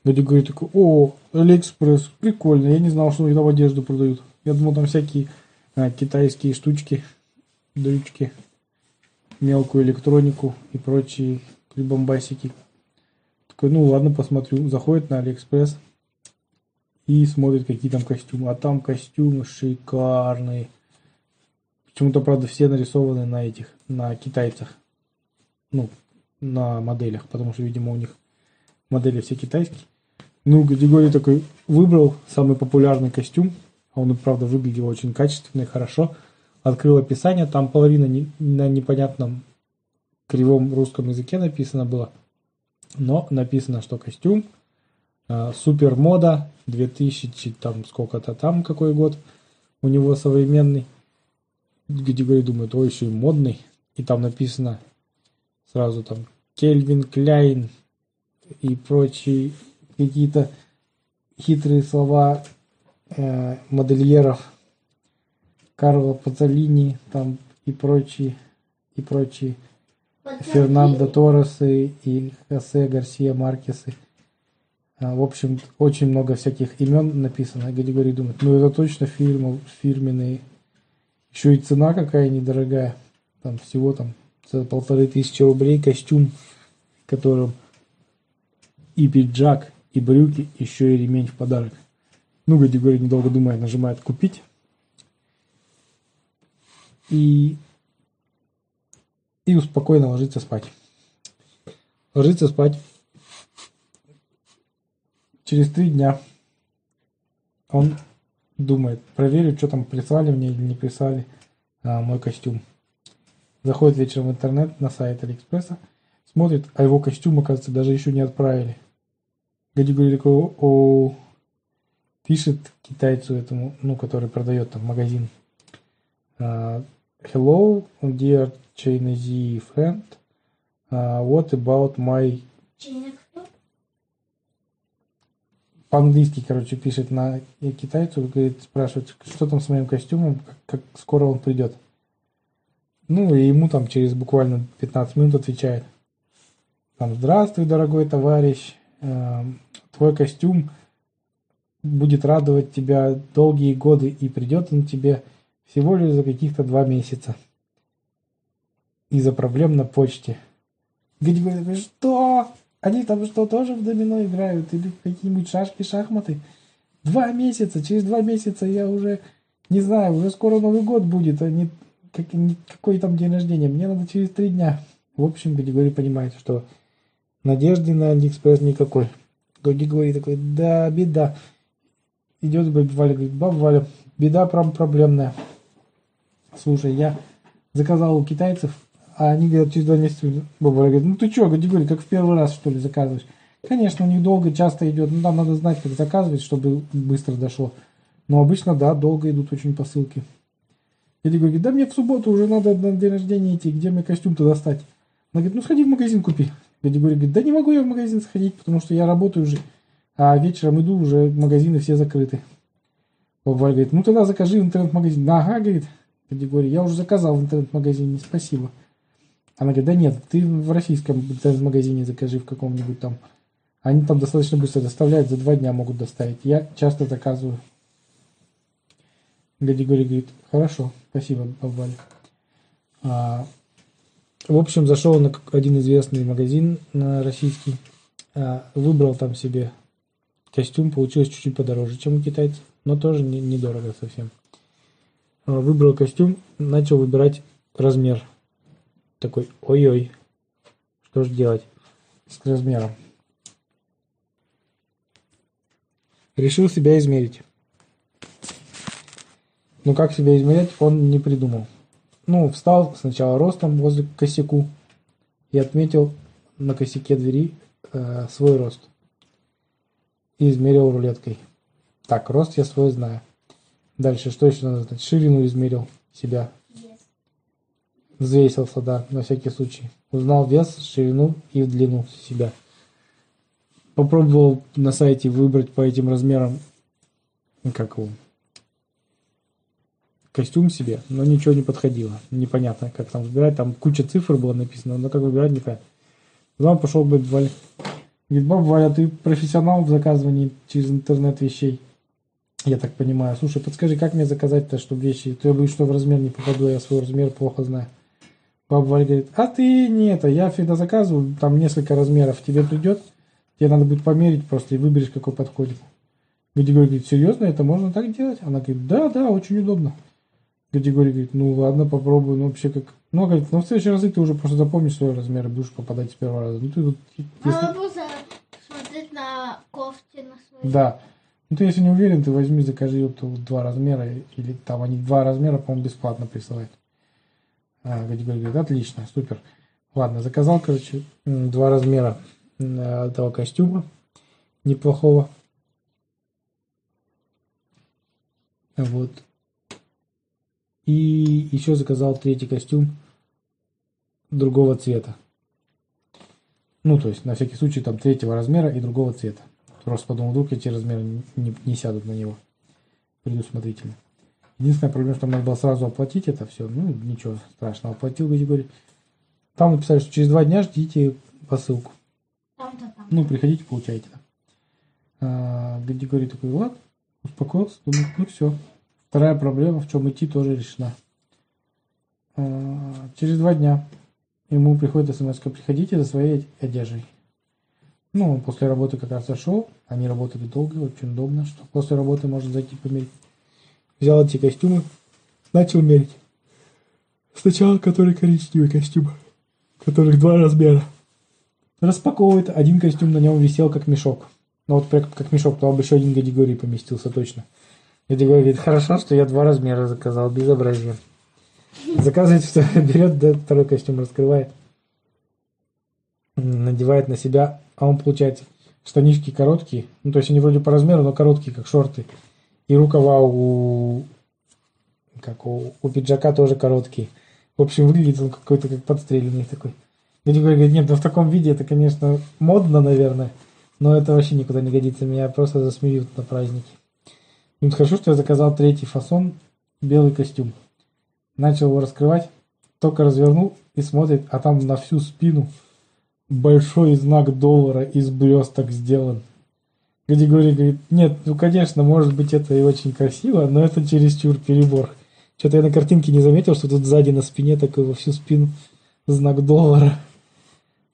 Где 0.05 0.21
говорит 0.21 0.47
такой, 0.47 0.69
о, 0.73 1.15
Алиэкспресс, 1.33 2.11
прикольно, 2.19 2.67
я 2.67 2.77
не 2.77 2.91
знал, 2.91 3.11
что 3.11 3.25
они 3.25 3.33
там 3.33 3.47
одежду 3.47 3.81
продают. 3.81 4.21
Я 4.43 4.53
думал, 4.53 4.75
там 4.75 4.85
всякие 4.85 5.27
а, 5.75 5.89
китайские 5.89 6.53
штучки, 6.53 7.03
дрючки, 7.73 8.31
мелкую 9.39 9.83
электронику 9.83 10.53
и 10.73 10.77
прочие 10.77 11.39
прибамбасики. 11.73 12.51
Такой, 13.47 13.71
ну 13.71 13.83
ладно, 13.85 14.11
посмотрю. 14.11 14.69
Заходит 14.69 15.09
на 15.09 15.19
Алиэкспресс 15.19 15.75
и 17.07 17.25
смотрит, 17.25 17.65
какие 17.65 17.89
там 17.89 18.03
костюмы. 18.03 18.51
А 18.51 18.55
там 18.55 18.81
костюмы 18.81 19.43
шикарные. 19.43 20.69
Почему-то, 21.91 22.21
правда, 22.21 22.45
все 22.45 22.67
нарисованы 22.67 23.25
на 23.25 23.43
этих, 23.43 23.69
на 23.87 24.15
китайцах. 24.15 24.75
Ну, 25.71 25.89
на 26.41 26.79
моделях, 26.79 27.27
потому 27.27 27.53
что, 27.53 27.63
видимо, 27.63 27.91
у 27.91 27.95
них 27.95 28.15
модели 28.91 29.21
все 29.21 29.33
китайские. 29.33 29.79
Ну, 30.45 30.63
Григорий 30.63 31.09
такой 31.09 31.43
выбрал 31.67 32.15
самый 32.27 32.55
популярный 32.55 33.09
костюм, 33.09 33.51
а 33.93 34.01
он 34.01 34.11
и 34.11 34.15
правда 34.15 34.45
выглядел 34.45 34.87
очень 34.87 35.11
качественно 35.11 35.63
и 35.63 35.65
хорошо. 35.65 36.15
Открыл 36.61 36.97
описание, 36.97 37.47
там 37.47 37.67
половина 37.67 38.05
не- 38.05 38.29
на 38.37 38.69
непонятном 38.69 39.43
кривом 40.27 40.73
русском 40.73 41.09
языке 41.09 41.39
написано 41.39 41.85
было. 41.85 42.11
Но 42.95 43.27
написано, 43.31 43.81
что 43.81 43.97
костюм 43.97 44.45
э, 45.27 45.51
супер 45.55 45.95
мода 45.95 46.51
2000 46.67 47.55
там 47.59 47.83
сколько-то 47.85 48.35
там 48.35 48.63
какой 48.63 48.93
год 48.93 49.17
у 49.81 49.87
него 49.87 50.15
современный. 50.15 50.85
Григорий 51.87 52.41
думает, 52.41 52.73
ой, 52.75 52.87
еще 52.87 53.05
и 53.05 53.09
модный. 53.09 53.61
И 53.95 54.03
там 54.03 54.21
написано 54.21 54.79
сразу 55.71 56.03
там 56.03 56.19
Кельвин 56.55 57.03
Кляйн 57.03 57.69
и 58.61 58.75
прочие 58.75 59.51
какие-то 59.97 60.49
хитрые 61.39 61.83
слова 61.83 62.43
э, 63.09 63.57
модельеров 63.69 64.51
Карла 65.75 66.13
Пацолини 66.13 66.97
там 67.11 67.37
и 67.65 67.71
прочие 67.71 68.35
и 68.95 69.01
прочие 69.01 69.55
Фернандо 70.41 71.07
Торресы 71.07 71.91
и 72.03 72.33
Хосе 72.49 72.87
Гарсия 72.87 73.33
Маркесы. 73.33 73.93
А, 74.97 75.13
В 75.13 75.21
общем, 75.21 75.59
очень 75.77 76.07
много 76.07 76.35
всяких 76.35 76.79
имен 76.79 77.21
написано. 77.21 77.71
Григорий 77.71 78.11
думает, 78.11 78.41
ну 78.41 78.55
это 78.55 78.73
точно 78.73 79.07
фирма, 79.07 79.59
фирменные. 79.81 80.39
Еще 81.31 81.55
и 81.55 81.57
цена 81.57 81.93
какая 81.93 82.29
недорогая. 82.29 82.95
Там 83.43 83.59
всего 83.59 83.93
там 83.93 84.13
за 84.51 84.63
полторы 84.63 85.05
тысячи 85.07 85.43
рублей 85.43 85.79
костюм, 85.79 86.31
в 87.03 87.09
котором 87.09 87.53
и 88.95 89.07
пиджак, 89.07 89.71
и 89.95 90.01
брюки, 90.01 90.49
еще 90.59 90.93
и 90.93 90.97
ремень 90.97 91.27
в 91.27 91.33
подарок. 91.33 91.73
Ну, 92.45 92.59
Григорий, 92.59 92.99
недолго 92.99 93.29
думая, 93.29 93.57
нажимает 93.57 94.01
«Купить». 94.01 94.43
И, 97.09 97.55
и 99.45 99.59
спокойно 99.59 100.09
ложится 100.09 100.39
спать. 100.39 100.65
Ложится 102.13 102.47
спать. 102.47 102.77
Через 105.45 105.71
три 105.71 105.89
дня 105.89 106.19
он 107.69 107.95
думает, 108.57 109.01
проверю, 109.15 109.55
что 109.55 109.67
там 109.67 109.85
прислали 109.85 110.31
мне 110.31 110.47
или 110.47 110.61
не 110.61 110.75
прислали 110.75 111.25
а, 111.83 112.01
мой 112.01 112.19
костюм. 112.19 112.61
Заходит 113.63 113.97
вечером 113.97 114.27
в 114.27 114.31
интернет 114.31 114.81
на 114.81 114.89
сайт 114.89 115.23
Алиэкспресса, 115.23 115.77
смотрит, 116.31 116.65
а 116.73 116.83
его 116.83 116.99
костюм, 116.99 117.39
оказывается, 117.39 117.71
даже 117.71 117.93
еще 117.93 118.11
не 118.11 118.21
отправили. 118.21 118.77
Гади 119.75 119.91
говорит 119.91 120.17
такой, 120.19 120.53
о, 120.57 121.15
пишет 122.25 122.57
китайцу 122.81 123.35
этому, 123.35 123.75
ну, 123.81 123.95
который 123.95 124.29
продает 124.29 124.71
там 124.71 124.85
магазин. 124.85 125.27
а, 126.39 126.81
Hello, 127.21 127.85
dear 128.01 128.53
Chinese 128.75 129.61
friend. 129.75 130.03
а, 130.89 131.21
what 131.21 131.49
about 131.49 131.95
my 131.97 132.41
по-английски, 135.89 136.43
короче, 136.45 136.75
пишет 136.75 137.09
на 137.09 137.39
китайцу, 137.61 138.21
говорит, 138.23 138.61
спрашивает, 138.63 139.15
что 139.25 139.47
там 139.47 139.61
с 139.61 139.69
моим 139.69 139.85
костюмом, 139.85 140.35
как, 140.35 140.55
как 140.65 140.81
скоро 140.99 141.23
он 141.23 141.39
придет. 141.39 141.73
Ну, 143.07 143.33
и 143.33 143.47
ему 143.47 143.69
там 143.69 143.87
через 143.87 144.13
буквально 144.13 144.65
15 144.79 145.15
минут 145.15 145.35
отвечает. 145.35 145.85
Там, 146.97 147.15
здравствуй, 147.15 147.65
дорогой 147.65 148.09
товарищ, 148.09 148.75
эм, 148.99 149.61
твой 149.95 150.15
костюм 150.15 150.69
будет 151.83 152.25
радовать 152.25 152.73
тебя 152.73 153.17
долгие 153.33 153.73
годы, 153.73 154.09
и 154.09 154.29
придет 154.29 154.71
он 154.71 154.83
тебе 154.83 155.23
всего 155.65 155.95
лишь 155.95 156.13
за 156.13 156.23
каких-то 156.23 156.63
два 156.63 156.85
месяца. 156.85 157.35
Из-за 159.09 159.31
проблем 159.31 159.75
на 159.75 159.83
почте. 159.83 160.37
Говорит, 161.19 161.41
«Вы 161.43 161.75
что? 161.75 162.47
Они 162.81 163.03
там 163.03 163.25
что, 163.25 163.45
тоже 163.45 163.75
в 163.75 163.83
домино 163.83 164.23
играют? 164.23 164.73
Или 164.73 164.91
какие-нибудь 165.03 165.49
шашки, 165.49 165.83
шахматы? 165.83 166.39
Два 167.03 167.31
месяца, 167.31 167.83
через 167.83 168.03
два 168.03 168.21
месяца 168.21 168.65
я 168.65 168.87
уже, 168.87 169.19
не 169.69 169.81
знаю, 169.81 170.15
уже 170.15 170.31
скоро 170.31 170.59
Новый 170.59 170.81
год 170.81 171.03
будет, 171.03 171.41
а 171.41 171.49
не, 171.49 171.69
как, 172.11 172.33
не 172.33 172.55
какой 172.67 172.97
там 172.99 173.15
день 173.15 173.31
рождения. 173.31 173.67
Мне 173.67 173.87
надо 173.87 174.07
через 174.07 174.29
три 174.31 174.49
дня. 174.49 174.81
В 175.15 175.23
общем, 175.23 175.55
Григорий 175.55 175.91
понимает, 175.91 176.33
что 176.37 176.65
надежды 177.43 177.93
на 177.93 178.11
Алиэкспресс 178.11 178.61
никакой. 178.61 179.07
Григорий 179.73 180.13
такой, 180.13 180.35
да, 180.35 180.89
беда. 180.89 181.35
Идет 182.41 182.71
баба 182.71 182.89
Валя, 182.93 183.13
говорит, 183.13 183.33
баба 183.33 183.55
Валя, 183.55 183.85
беда 184.17 184.45
прям 184.45 184.71
проблемная. 184.71 185.33
Слушай, 186.61 186.93
я 186.93 187.17
заказал 187.73 188.17
у 188.17 188.23
китайцев, 188.23 188.71
а 189.17 189.31
они 189.31 189.49
говорят, 189.49 189.73
через 189.73 189.85
два 189.85 189.97
месяца, 189.97 190.27
баба 190.59 190.75
Валя 190.75 190.89
говорит, 190.89 191.07
ну 191.07 191.15
ты 191.15 191.31
что, 191.31 191.49
Григорий, 191.49 191.87
как 191.87 192.01
в 192.01 192.05
первый 192.05 192.35
раз, 192.35 192.53
что 192.53 192.69
ли, 192.69 192.79
заказываешь? 192.79 193.25
Конечно, 193.67 194.05
у 194.05 194.09
них 194.09 194.21
долго, 194.21 194.51
часто 194.51 194.89
идет, 194.89 195.11
ну 195.11 195.21
там 195.21 195.37
надо 195.37 195.55
знать, 195.55 195.81
как 195.81 195.91
заказывать, 195.93 196.41
чтобы 196.41 196.83
быстро 196.93 197.33
дошло. 197.33 197.73
Но 198.27 198.41
обычно, 198.41 198.75
да, 198.75 198.93
долго 198.93 199.29
идут 199.31 199.51
очень 199.53 199.75
посылки. 199.75 200.23
Или 201.23 201.37
говорит, 201.39 201.61
да 201.61 201.71
мне 201.71 201.87
в 201.87 201.93
субботу 201.93 202.31
уже 202.31 202.47
надо 202.47 202.75
на 202.75 202.91
день 202.91 203.11
рождения 203.11 203.55
идти, 203.55 203.71
где 203.71 203.89
мне 203.89 204.03
костюм-то 204.03 204.43
достать? 204.43 204.81
Она 205.33 205.41
говорит, 205.41 205.55
ну 205.55 205.61
сходи 205.61 205.83
в 205.83 205.87
магазин 205.87 206.21
купи. 206.21 206.51
Григорий 206.89 207.15
говорит, 207.15 207.33
да 207.33 207.43
не 207.43 207.51
могу 207.51 207.71
я 207.71 207.83
в 207.83 207.85
магазин 207.85 208.21
сходить, 208.21 208.55
потому 208.55 208.79
что 208.79 208.93
я 208.93 209.05
работаю 209.05 209.45
уже, 209.45 209.57
а 210.17 210.37
вечером 210.37 210.81
иду, 210.81 210.97
уже 210.97 211.29
магазины 211.29 211.79
все 211.79 211.95
закрыты. 211.95 212.41
Баба 213.43 213.57
Валя 213.57 213.73
говорит, 213.73 213.93
ну 213.93 214.03
тогда 214.03 214.25
закажи 214.25 214.59
в 214.59 214.63
интернет-магазин. 214.63 215.29
Ага, 215.29 215.59
говорит 215.59 215.85
Григорий, 216.29 216.69
я 216.69 216.83
уже 216.83 216.95
заказал 216.95 217.35
в 217.35 217.41
интернет-магазине, 217.41 218.19
спасибо. 218.19 218.71
Она 219.57 219.71
говорит, 219.71 219.85
да 219.85 219.95
нет, 219.95 220.15
ты 220.29 220.45
в 220.45 220.71
российском 220.71 221.19
интернет-магазине 221.19 222.05
закажи 222.05 222.39
в 222.39 222.45
каком-нибудь 222.45 222.99
там. 222.99 223.17
Они 223.81 224.03
там 224.03 224.19
достаточно 224.19 224.57
быстро 224.57 224.81
доставляют, 224.81 225.29
за 225.29 225.37
два 225.37 225.55
дня 225.55 225.71
могут 225.71 225.97
доставить. 225.97 226.37
Я 226.43 226.67
часто 226.75 227.05
заказываю. 227.05 227.59
Григорий 229.59 230.03
говорит, 230.03 230.29
хорошо, 230.51 230.91
спасибо, 231.11 231.47
баба 231.61 231.71
Валя. 231.73 231.93
А, 233.03 233.47
в 234.47 234.57
общем, 234.57 234.85
зашел 234.85 235.19
на 235.19 235.31
один 235.51 235.79
известный 235.79 236.23
магазин 236.23 236.77
на 236.93 237.23
российский, 237.23 237.75
а, 238.35 238.69
выбрал 238.75 239.15
там 239.15 239.33
себе 239.33 239.71
костюм, 240.53 240.91
получилось 240.91 241.29
чуть-чуть 241.29 241.55
подороже, 241.55 241.97
чем 241.97 242.15
у 242.15 242.21
китайцев, 242.21 242.61
но 242.83 242.95
тоже 242.95 243.23
не- 243.23 243.41
недорого 243.41 243.93
совсем. 243.99 244.29
А, 245.45 245.59
Выбрал 245.59 245.93
костюм, 245.93 246.37
начал 246.57 246.97
выбирать 246.97 247.41
размер. 247.75 248.23
Такой, 249.19 249.49
ой-ой, 249.61 250.11
что 251.09 251.23
же 251.23 251.31
делать 251.31 251.63
с 252.27 252.45
размером? 252.45 252.91
Решил 256.35 256.69
себя 256.69 256.97
измерить. 256.99 257.41
Но 259.85 259.93
как 259.93 260.11
себя 260.13 260.37
измерять, 260.37 260.69
он 260.79 261.09
не 261.09 261.19
придумал. 261.19 261.65
Ну, 262.27 262.49
встал 262.49 262.95
сначала 262.95 263.37
ростом 263.37 263.77
возле 263.77 264.03
к 264.03 264.15
косяку 264.15 264.67
и 265.51 265.59
отметил 265.59 266.11
на 266.57 266.73
косяке 266.73 267.15
двери 267.15 267.53
э, 267.93 268.27
свой 268.31 268.57
рост. 268.57 268.79
И 270.39 270.49
измерил 270.49 270.91
рулеткой. 270.91 271.37
Так, 272.07 272.29
рост 272.29 272.57
я 272.57 272.65
свой 272.65 272.91
знаю. 272.91 273.21
Дальше, 273.97 274.31
что 274.31 274.47
еще 274.47 274.65
надо 274.65 274.83
знать? 274.83 275.01
Ширину 275.01 275.45
измерил 275.45 275.87
себя. 276.13 276.51
Взвесился, 278.17 278.81
да, 278.81 279.05
на 279.09 279.21
всякий 279.21 279.49
случай. 279.49 279.89
Узнал 280.11 280.47
вес, 280.47 280.77
ширину 280.77 281.35
и 281.53 281.63
длину 281.63 282.05
себя. 282.27 282.51
Попробовал 283.93 284.63
на 284.75 284.91
сайте 284.91 285.29
выбрать 285.29 285.71
по 285.71 285.81
этим 285.81 286.09
размерам, 286.09 286.59
как 287.73 287.97
его, 287.97 288.09
костюм 290.35 290.69
себе, 290.69 290.99
но 291.07 291.23
ничего 291.23 291.53
не 291.53 291.61
подходило. 291.61 292.19
Непонятно, 292.29 292.91
как 292.95 293.09
там 293.09 293.23
выбирать. 293.23 293.55
Там 293.55 293.73
куча 293.73 294.03
цифр 294.03 294.35
было 294.35 294.51
написано, 294.53 294.97
но 294.97 295.09
как 295.09 295.21
выбирать 295.21 295.51
непонятно. 295.51 295.85
Потом 296.57 296.77
пошел 296.77 297.05
бы 297.05 297.17
Валя. 297.19 297.49
Говорит, 298.29 298.47
баба 298.47 298.61
Валя, 298.61 298.89
ты 298.89 299.07
профессионал 299.07 299.83
в 299.83 299.89
заказывании 299.89 300.51
через 300.67 300.89
интернет 300.89 301.39
вещей. 301.39 301.79
Я 302.65 302.77
так 302.77 302.91
понимаю. 302.93 303.37
Слушай, 303.37 303.61
подскажи, 303.61 303.95
как 303.95 304.13
мне 304.13 304.25
заказать-то, 304.25 304.77
чтобы 304.77 305.01
вещи... 305.01 305.33
То 305.33 305.47
я 305.47 305.53
боюсь, 305.53 305.71
что 305.71 305.85
в 305.85 305.91
размер 305.91 306.19
не 306.19 306.29
попаду, 306.29 306.67
я 306.67 306.79
свой 306.79 307.01
размер 307.01 307.29
плохо 307.29 307.63
знаю. 307.63 307.87
Баба 308.67 308.85
Валя 308.85 309.05
говорит, 309.05 309.27
а 309.35 309.47
ты 309.47 309.87
не 309.87 310.07
это, 310.07 310.27
я 310.27 310.49
всегда 310.49 310.75
заказываю, 310.75 311.35
там 311.39 311.59
несколько 311.59 311.95
размеров 311.95 312.41
тебе 312.45 312.63
придет, 312.63 312.99
тебе 313.59 313.69
надо 313.69 313.85
будет 313.85 314.03
померить 314.03 314.45
просто 314.47 314.73
и 314.75 314.79
выберешь, 314.79 315.11
какой 315.11 315.33
подходит. 315.33 315.77
Григорий 316.55 316.87
говорит, 316.87 317.07
серьезно, 317.07 317.45
это 317.45 317.63
можно 317.63 317.93
так 317.93 318.15
делать? 318.15 318.39
Она 318.41 318.59
говорит, 318.59 318.87
да, 318.87 319.09
да, 319.09 319.29
очень 319.29 319.59
удобно. 319.59 319.93
Григорий 320.79 321.11
говорит, 321.11 321.33
ну 321.33 321.53
ладно, 321.53 321.85
попробую, 321.85 322.37
ну 322.37 322.47
вообще 322.47 322.69
как... 322.69 322.85
Ну, 323.11 323.25
говорит, 323.25 323.51
ну 323.51 323.61
в 323.61 323.65
следующий 323.65 323.89
раз 323.89 324.01
ты 324.01 324.19
уже 324.19 324.33
просто 324.33 324.57
запомнишь 324.57 324.97
свой 324.97 325.13
размер 325.13 325.47
будешь 325.47 325.71
попадать 325.71 326.11
с 326.11 326.15
первого 326.15 326.41
раза. 326.41 326.59
Ну 326.59 326.69
ты 326.69 326.83
тут, 326.83 326.97
если... 327.17 327.49
Надо 327.49 327.73
просто 327.73 328.01
смотреть 328.67 329.13
на 329.13 329.59
кофте 329.71 330.23
на 330.23 330.35
своей. 330.49 330.73
Да. 330.73 330.99
Ну 331.49 331.57
ты 331.57 331.65
если 331.65 331.81
не 331.81 331.89
уверен, 331.89 332.23
ты 332.23 332.31
возьми, 332.31 332.61
закажи 332.61 333.03
вот 333.03 333.17
тут 333.17 333.43
два 333.45 333.63
размера, 333.63 334.07
или 334.35 334.53
там 334.65 334.81
они 334.81 334.97
два 334.97 335.23
размера, 335.23 335.57
по-моему, 335.57 335.85
бесплатно 335.85 336.25
присылают. 336.25 336.71
А, 337.83 338.05
Григорий 338.07 338.41
говорит, 338.41 338.55
отлично, 338.55 339.07
супер. 339.13 339.39
Ладно, 339.93 340.21
заказал, 340.21 340.59
короче, 340.59 341.03
два 341.25 341.69
размера 341.69 342.17
этого 342.57 343.31
костюма 343.31 343.85
неплохого. 344.63 345.29
Вот. 348.75 349.11
И 350.85 351.49
еще 351.51 351.75
заказал 351.75 352.15
третий 352.17 352.47
костюм 352.47 352.95
другого 354.31 354.75
цвета. 354.75 355.15
Ну, 356.83 356.99
то 356.99 357.09
есть, 357.09 357.25
на 357.25 357.33
всякий 357.35 357.55
случай, 357.55 357.81
там 357.81 357.97
третьего 357.97 358.35
размера 358.35 358.69
и 358.69 358.79
другого 358.79 359.13
цвета. 359.13 359.41
Просто 359.83 360.07
подумал, 360.07 360.31
вдруг 360.31 360.51
эти 360.51 360.67
размеры 360.67 361.01
не, 361.03 361.23
не- 361.35 361.55
не 361.65 361.75
сядут 361.75 362.05
на 362.05 362.11
него 362.11 362.35
предусмотрительно. 363.23 363.93
Единственная 364.59 364.93
проблема, 364.93 365.15
что 365.15 365.27
надо 365.27 365.43
было 365.43 365.55
сразу 365.55 365.85
оплатить 365.85 366.27
это 366.27 366.45
все. 366.45 366.67
Ну, 366.67 366.93
ничего 367.03 367.37
страшного. 367.55 367.95
Оплатил 367.95 368.29
категорию. 368.29 368.67
Там 369.55 369.71
написали, 369.73 369.99
что 369.99 370.11
через 370.11 370.29
два 370.29 370.45
дня 370.45 370.63
ждите 370.63 371.15
посылку. 371.47 371.91
Там-то. 372.57 372.93
Ну, 373.09 373.25
приходите, 373.25 373.63
получайте. 373.63 374.07
Да. 374.13 374.19
А, 375.21 375.81
Григорий 375.81 376.27
такой, 376.27 376.51
ладно, 376.51 376.77
успокоился, 377.23 377.77
думаю, 377.85 378.05
ну 378.17 378.25
все. 378.27 378.55
Вторая 379.15 379.33
проблема, 379.33 379.79
в 379.79 379.89
чем 379.89 380.09
идти, 380.09 380.27
тоже 380.27 380.57
решена. 380.57 380.93
А, 382.35 383.09
через 383.17 383.37
два 383.37 383.53
дня 383.53 383.87
ему 384.49 384.77
приходит 384.77 385.15
смс 385.15 385.37
приходите 385.37 385.97
за 385.97 386.03
своей 386.03 386.45
одеждой. 386.59 387.05
Ну, 388.11 388.33
он 388.33 388.41
после 388.41 388.67
работы 388.67 388.97
как 388.97 389.11
раз 389.11 389.25
зашел, 389.25 389.69
они 389.87 390.09
работали 390.09 390.43
долго, 390.43 390.79
очень 390.79 391.13
удобно, 391.13 391.45
что 391.45 391.63
после 391.71 391.95
работы 391.95 392.27
можно 392.27 392.51
зайти 392.51 392.75
померить. 392.75 393.07
Взял 394.01 394.21
эти 394.21 394.35
костюмы, 394.35 394.81
начал 395.53 395.81
мерить. 395.81 396.11
Сначала 397.33 397.77
который 397.77 398.15
коричневый 398.15 398.69
костюм, 398.69 399.11
которых 399.85 400.19
два 400.19 400.35
размера. 400.35 400.83
Распаковывает. 401.79 402.49
Один 402.49 402.81
костюм 402.81 403.13
на 403.13 403.19
нем 403.19 403.39
висел 403.39 403.69
как 403.69 403.87
мешок. 403.87 404.27
Ну 404.67 404.75
вот 404.75 404.89
прям 404.89 405.09
как 405.09 405.31
мешок, 405.31 405.57
то 405.57 405.71
бы 405.71 405.83
еще 405.83 405.95
один 405.95 406.13
категории 406.13 406.55
поместился 406.55 407.09
точно. 407.09 407.45
Категория 408.07 408.41
говорит, 408.41 408.59
хорошо, 408.59 408.97
что 408.97 409.15
я 409.15 409.25
два 409.25 409.43
размера 409.43 409.87
заказал, 409.87 410.29
безобразие. 410.29 410.95
Заказывает, 411.97 412.43
что 412.43 412.63
берет, 412.75 413.37
второй 413.43 413.65
костюм 413.65 413.99
раскрывает. 413.99 414.49
Надевает 416.35 417.07
на 417.07 417.17
себя, 417.17 417.61
а 417.75 417.87
он 417.87 417.97
получается 417.97 418.43
штанишки 418.85 419.31
короткие. 419.31 419.85
Ну, 420.03 420.11
то 420.11 420.19
есть 420.19 420.29
они 420.29 420.39
вроде 420.39 420.59
по 420.59 420.71
размеру, 420.71 421.01
но 421.01 421.13
короткие, 421.13 421.53
как 421.53 421.65
шорты. 421.65 422.05
И 422.67 422.75
рукава 422.75 423.21
у, 423.21 424.03
как 425.21 425.45
у, 425.45 425.73
у 425.81 425.89
пиджака 425.89 426.31
тоже 426.31 426.55
короткие. 426.55 427.07
В 427.57 427.61
общем, 427.63 427.87
выглядит 427.87 428.21
он 428.21 428.29
какой-то 428.29 428.67
как 428.67 428.83
подстреленный 428.83 429.45
такой. 429.45 429.73
Категория 430.25 430.55
говорит, 430.55 430.73
нет, 430.73 430.89
ну 430.89 430.95
в 430.95 431.01
таком 431.01 431.29
виде 431.29 431.51
это, 431.51 431.63
конечно, 431.63 432.19
модно, 432.39 432.81
наверное, 432.81 433.31
но 433.79 433.95
это 433.95 434.13
вообще 434.13 434.35
никуда 434.35 434.61
не 434.61 434.71
годится. 434.71 435.05
Меня 435.05 435.29
просто 435.29 435.63
засмеют 435.63 436.15
на 436.17 436.23
празднике. 436.23 436.67
Ну, 437.65 437.71
хорошо, 437.71 437.95
что 437.95 438.11
я 438.11 438.15
заказал 438.15 438.55
третий 438.55 438.85
фасон, 438.85 439.33
белый 439.81 440.11
костюм. 440.11 440.53
Начал 441.35 441.69
его 441.69 441.79
раскрывать, 441.79 442.29
только 442.79 443.03
развернул 443.03 443.57
и 443.73 443.81
смотрит, 443.81 444.21
а 444.29 444.37
там 444.37 444.59
на 444.59 444.77
всю 444.77 444.99
спину 444.99 445.47
большой 446.29 446.93
знак 446.93 447.39
доллара 447.39 447.81
из 447.81 448.11
блесток 448.11 448.69
сделан. 448.69 449.23
Категория 450.05 450.51
говорит, 450.51 450.75
нет, 450.91 451.17
ну 451.25 451.33
конечно, 451.33 451.81
может 451.81 452.13
быть 452.13 452.35
это 452.35 452.53
и 452.53 452.61
очень 452.61 452.91
красиво, 452.91 453.47
но 453.47 453.65
это 453.65 453.83
чересчур 453.83 454.37
перебор. 454.37 454.91
Что-то 455.39 455.57
я 455.57 455.63
на 455.63 455.71
картинке 455.71 456.11
не 456.11 456.21
заметил, 456.21 456.53
что 456.53 456.69
тут 456.69 456.85
сзади 456.85 457.09
на 457.09 457.23
спине 457.23 457.57
такой 457.57 457.85
во 457.85 457.95
всю 457.95 458.11
спину 458.11 458.49
знак 459.07 459.43
доллара. 459.43 459.97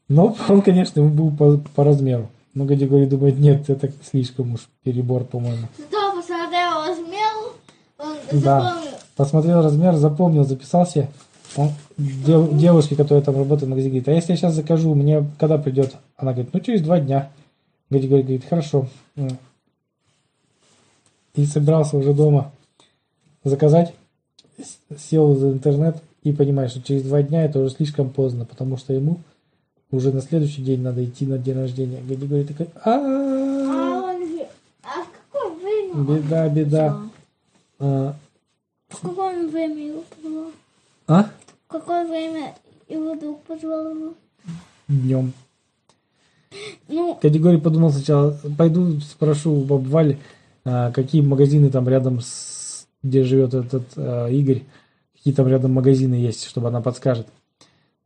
Но 0.07 0.37
он, 0.47 0.61
конечно, 0.61 1.03
был 1.03 1.31
по, 1.31 1.57
по 1.75 1.83
размеру. 1.83 2.29
Но 2.53 2.65
категория 2.65 3.07
думает, 3.07 3.37
нет, 3.39 3.69
это 3.69 3.91
слишком 4.09 4.53
уж 4.53 4.61
перебор, 4.83 5.25
по-моему. 5.25 5.67
Он 5.77 6.00
Да. 8.31 8.77
Посмотрел 9.15 9.61
размер, 9.61 9.95
запомнил, 9.95 10.43
записался. 10.43 11.09
Он, 11.57 11.69
дев- 11.97 12.57
девушке, 12.57 12.95
которая 12.95 13.23
там 13.23 13.35
работает 13.35 13.67
в 13.67 13.69
магазине, 13.69 14.00
говорит, 14.00 14.07
а 14.07 14.13
если 14.13 14.31
я 14.31 14.38
сейчас 14.38 14.53
закажу, 14.55 14.93
мне 14.95 15.25
когда 15.38 15.57
придет? 15.57 15.95
Она 16.15 16.31
говорит, 16.33 16.53
ну 16.53 16.59
через 16.61 16.81
два 16.81 17.00
дня. 17.00 17.29
Григорий 17.89 18.23
говорит, 18.23 18.45
хорошо. 18.47 18.88
М. 19.17 19.38
И 21.35 21.45
собирался 21.45 21.97
уже 21.97 22.13
дома 22.13 22.51
заказать, 23.43 23.93
сел 24.97 25.35
за 25.35 25.50
интернет 25.50 25.97
и 26.23 26.31
понимает, 26.31 26.71
что 26.71 26.81
через 26.81 27.03
два 27.03 27.21
дня 27.21 27.43
это 27.43 27.59
уже 27.59 27.69
слишком 27.75 28.09
поздно, 28.09 28.45
потому 28.45 28.77
что 28.77 28.93
ему 28.93 29.19
уже 29.91 30.11
на 30.11 30.21
следующий 30.21 30.61
день 30.61 30.81
надо 30.81 31.03
идти 31.03 31.25
на 31.25 31.38
день 31.38 31.55
рождения. 31.55 32.00
Григорий 32.01 32.45
такой, 32.45 32.69
а 32.85 32.95
А 34.83 35.03
в 35.03 35.07
какое 35.31 35.51
время? 35.57 36.17
Беда, 36.21 36.50
беда. 36.50 36.97
А, 37.81 38.15
В 38.89 39.01
какое 39.01 39.47
время 39.47 39.88
его 39.88 40.03
позвал? 40.15 40.51
а? 41.07 41.23
В 41.67 41.71
какое 41.71 42.07
время 42.07 42.53
его 42.88 43.15
друг 43.15 43.41
позвал 43.43 43.89
его? 43.89 44.13
Днем. 44.88 45.33
Ну, 46.88 47.17
Категорий 47.21 47.59
подумал 47.59 47.91
сначала, 47.91 48.38
пойду 48.57 49.00
спрошу 49.00 49.53
у 49.53 49.63
баб 49.63 49.81
Вали, 49.83 50.19
а, 50.63 50.91
какие 50.91 51.21
магазины 51.21 51.71
там 51.71 51.89
рядом 51.89 52.21
с 52.21 52.85
где 53.03 53.23
живет 53.23 53.55
этот 53.55 53.83
а, 53.95 54.27
Игорь, 54.27 54.63
какие 55.15 55.33
там 55.33 55.47
рядом 55.47 55.73
магазины 55.73 56.13
есть, 56.15 56.45
чтобы 56.45 56.67
она 56.67 56.81
подскажет. 56.81 57.27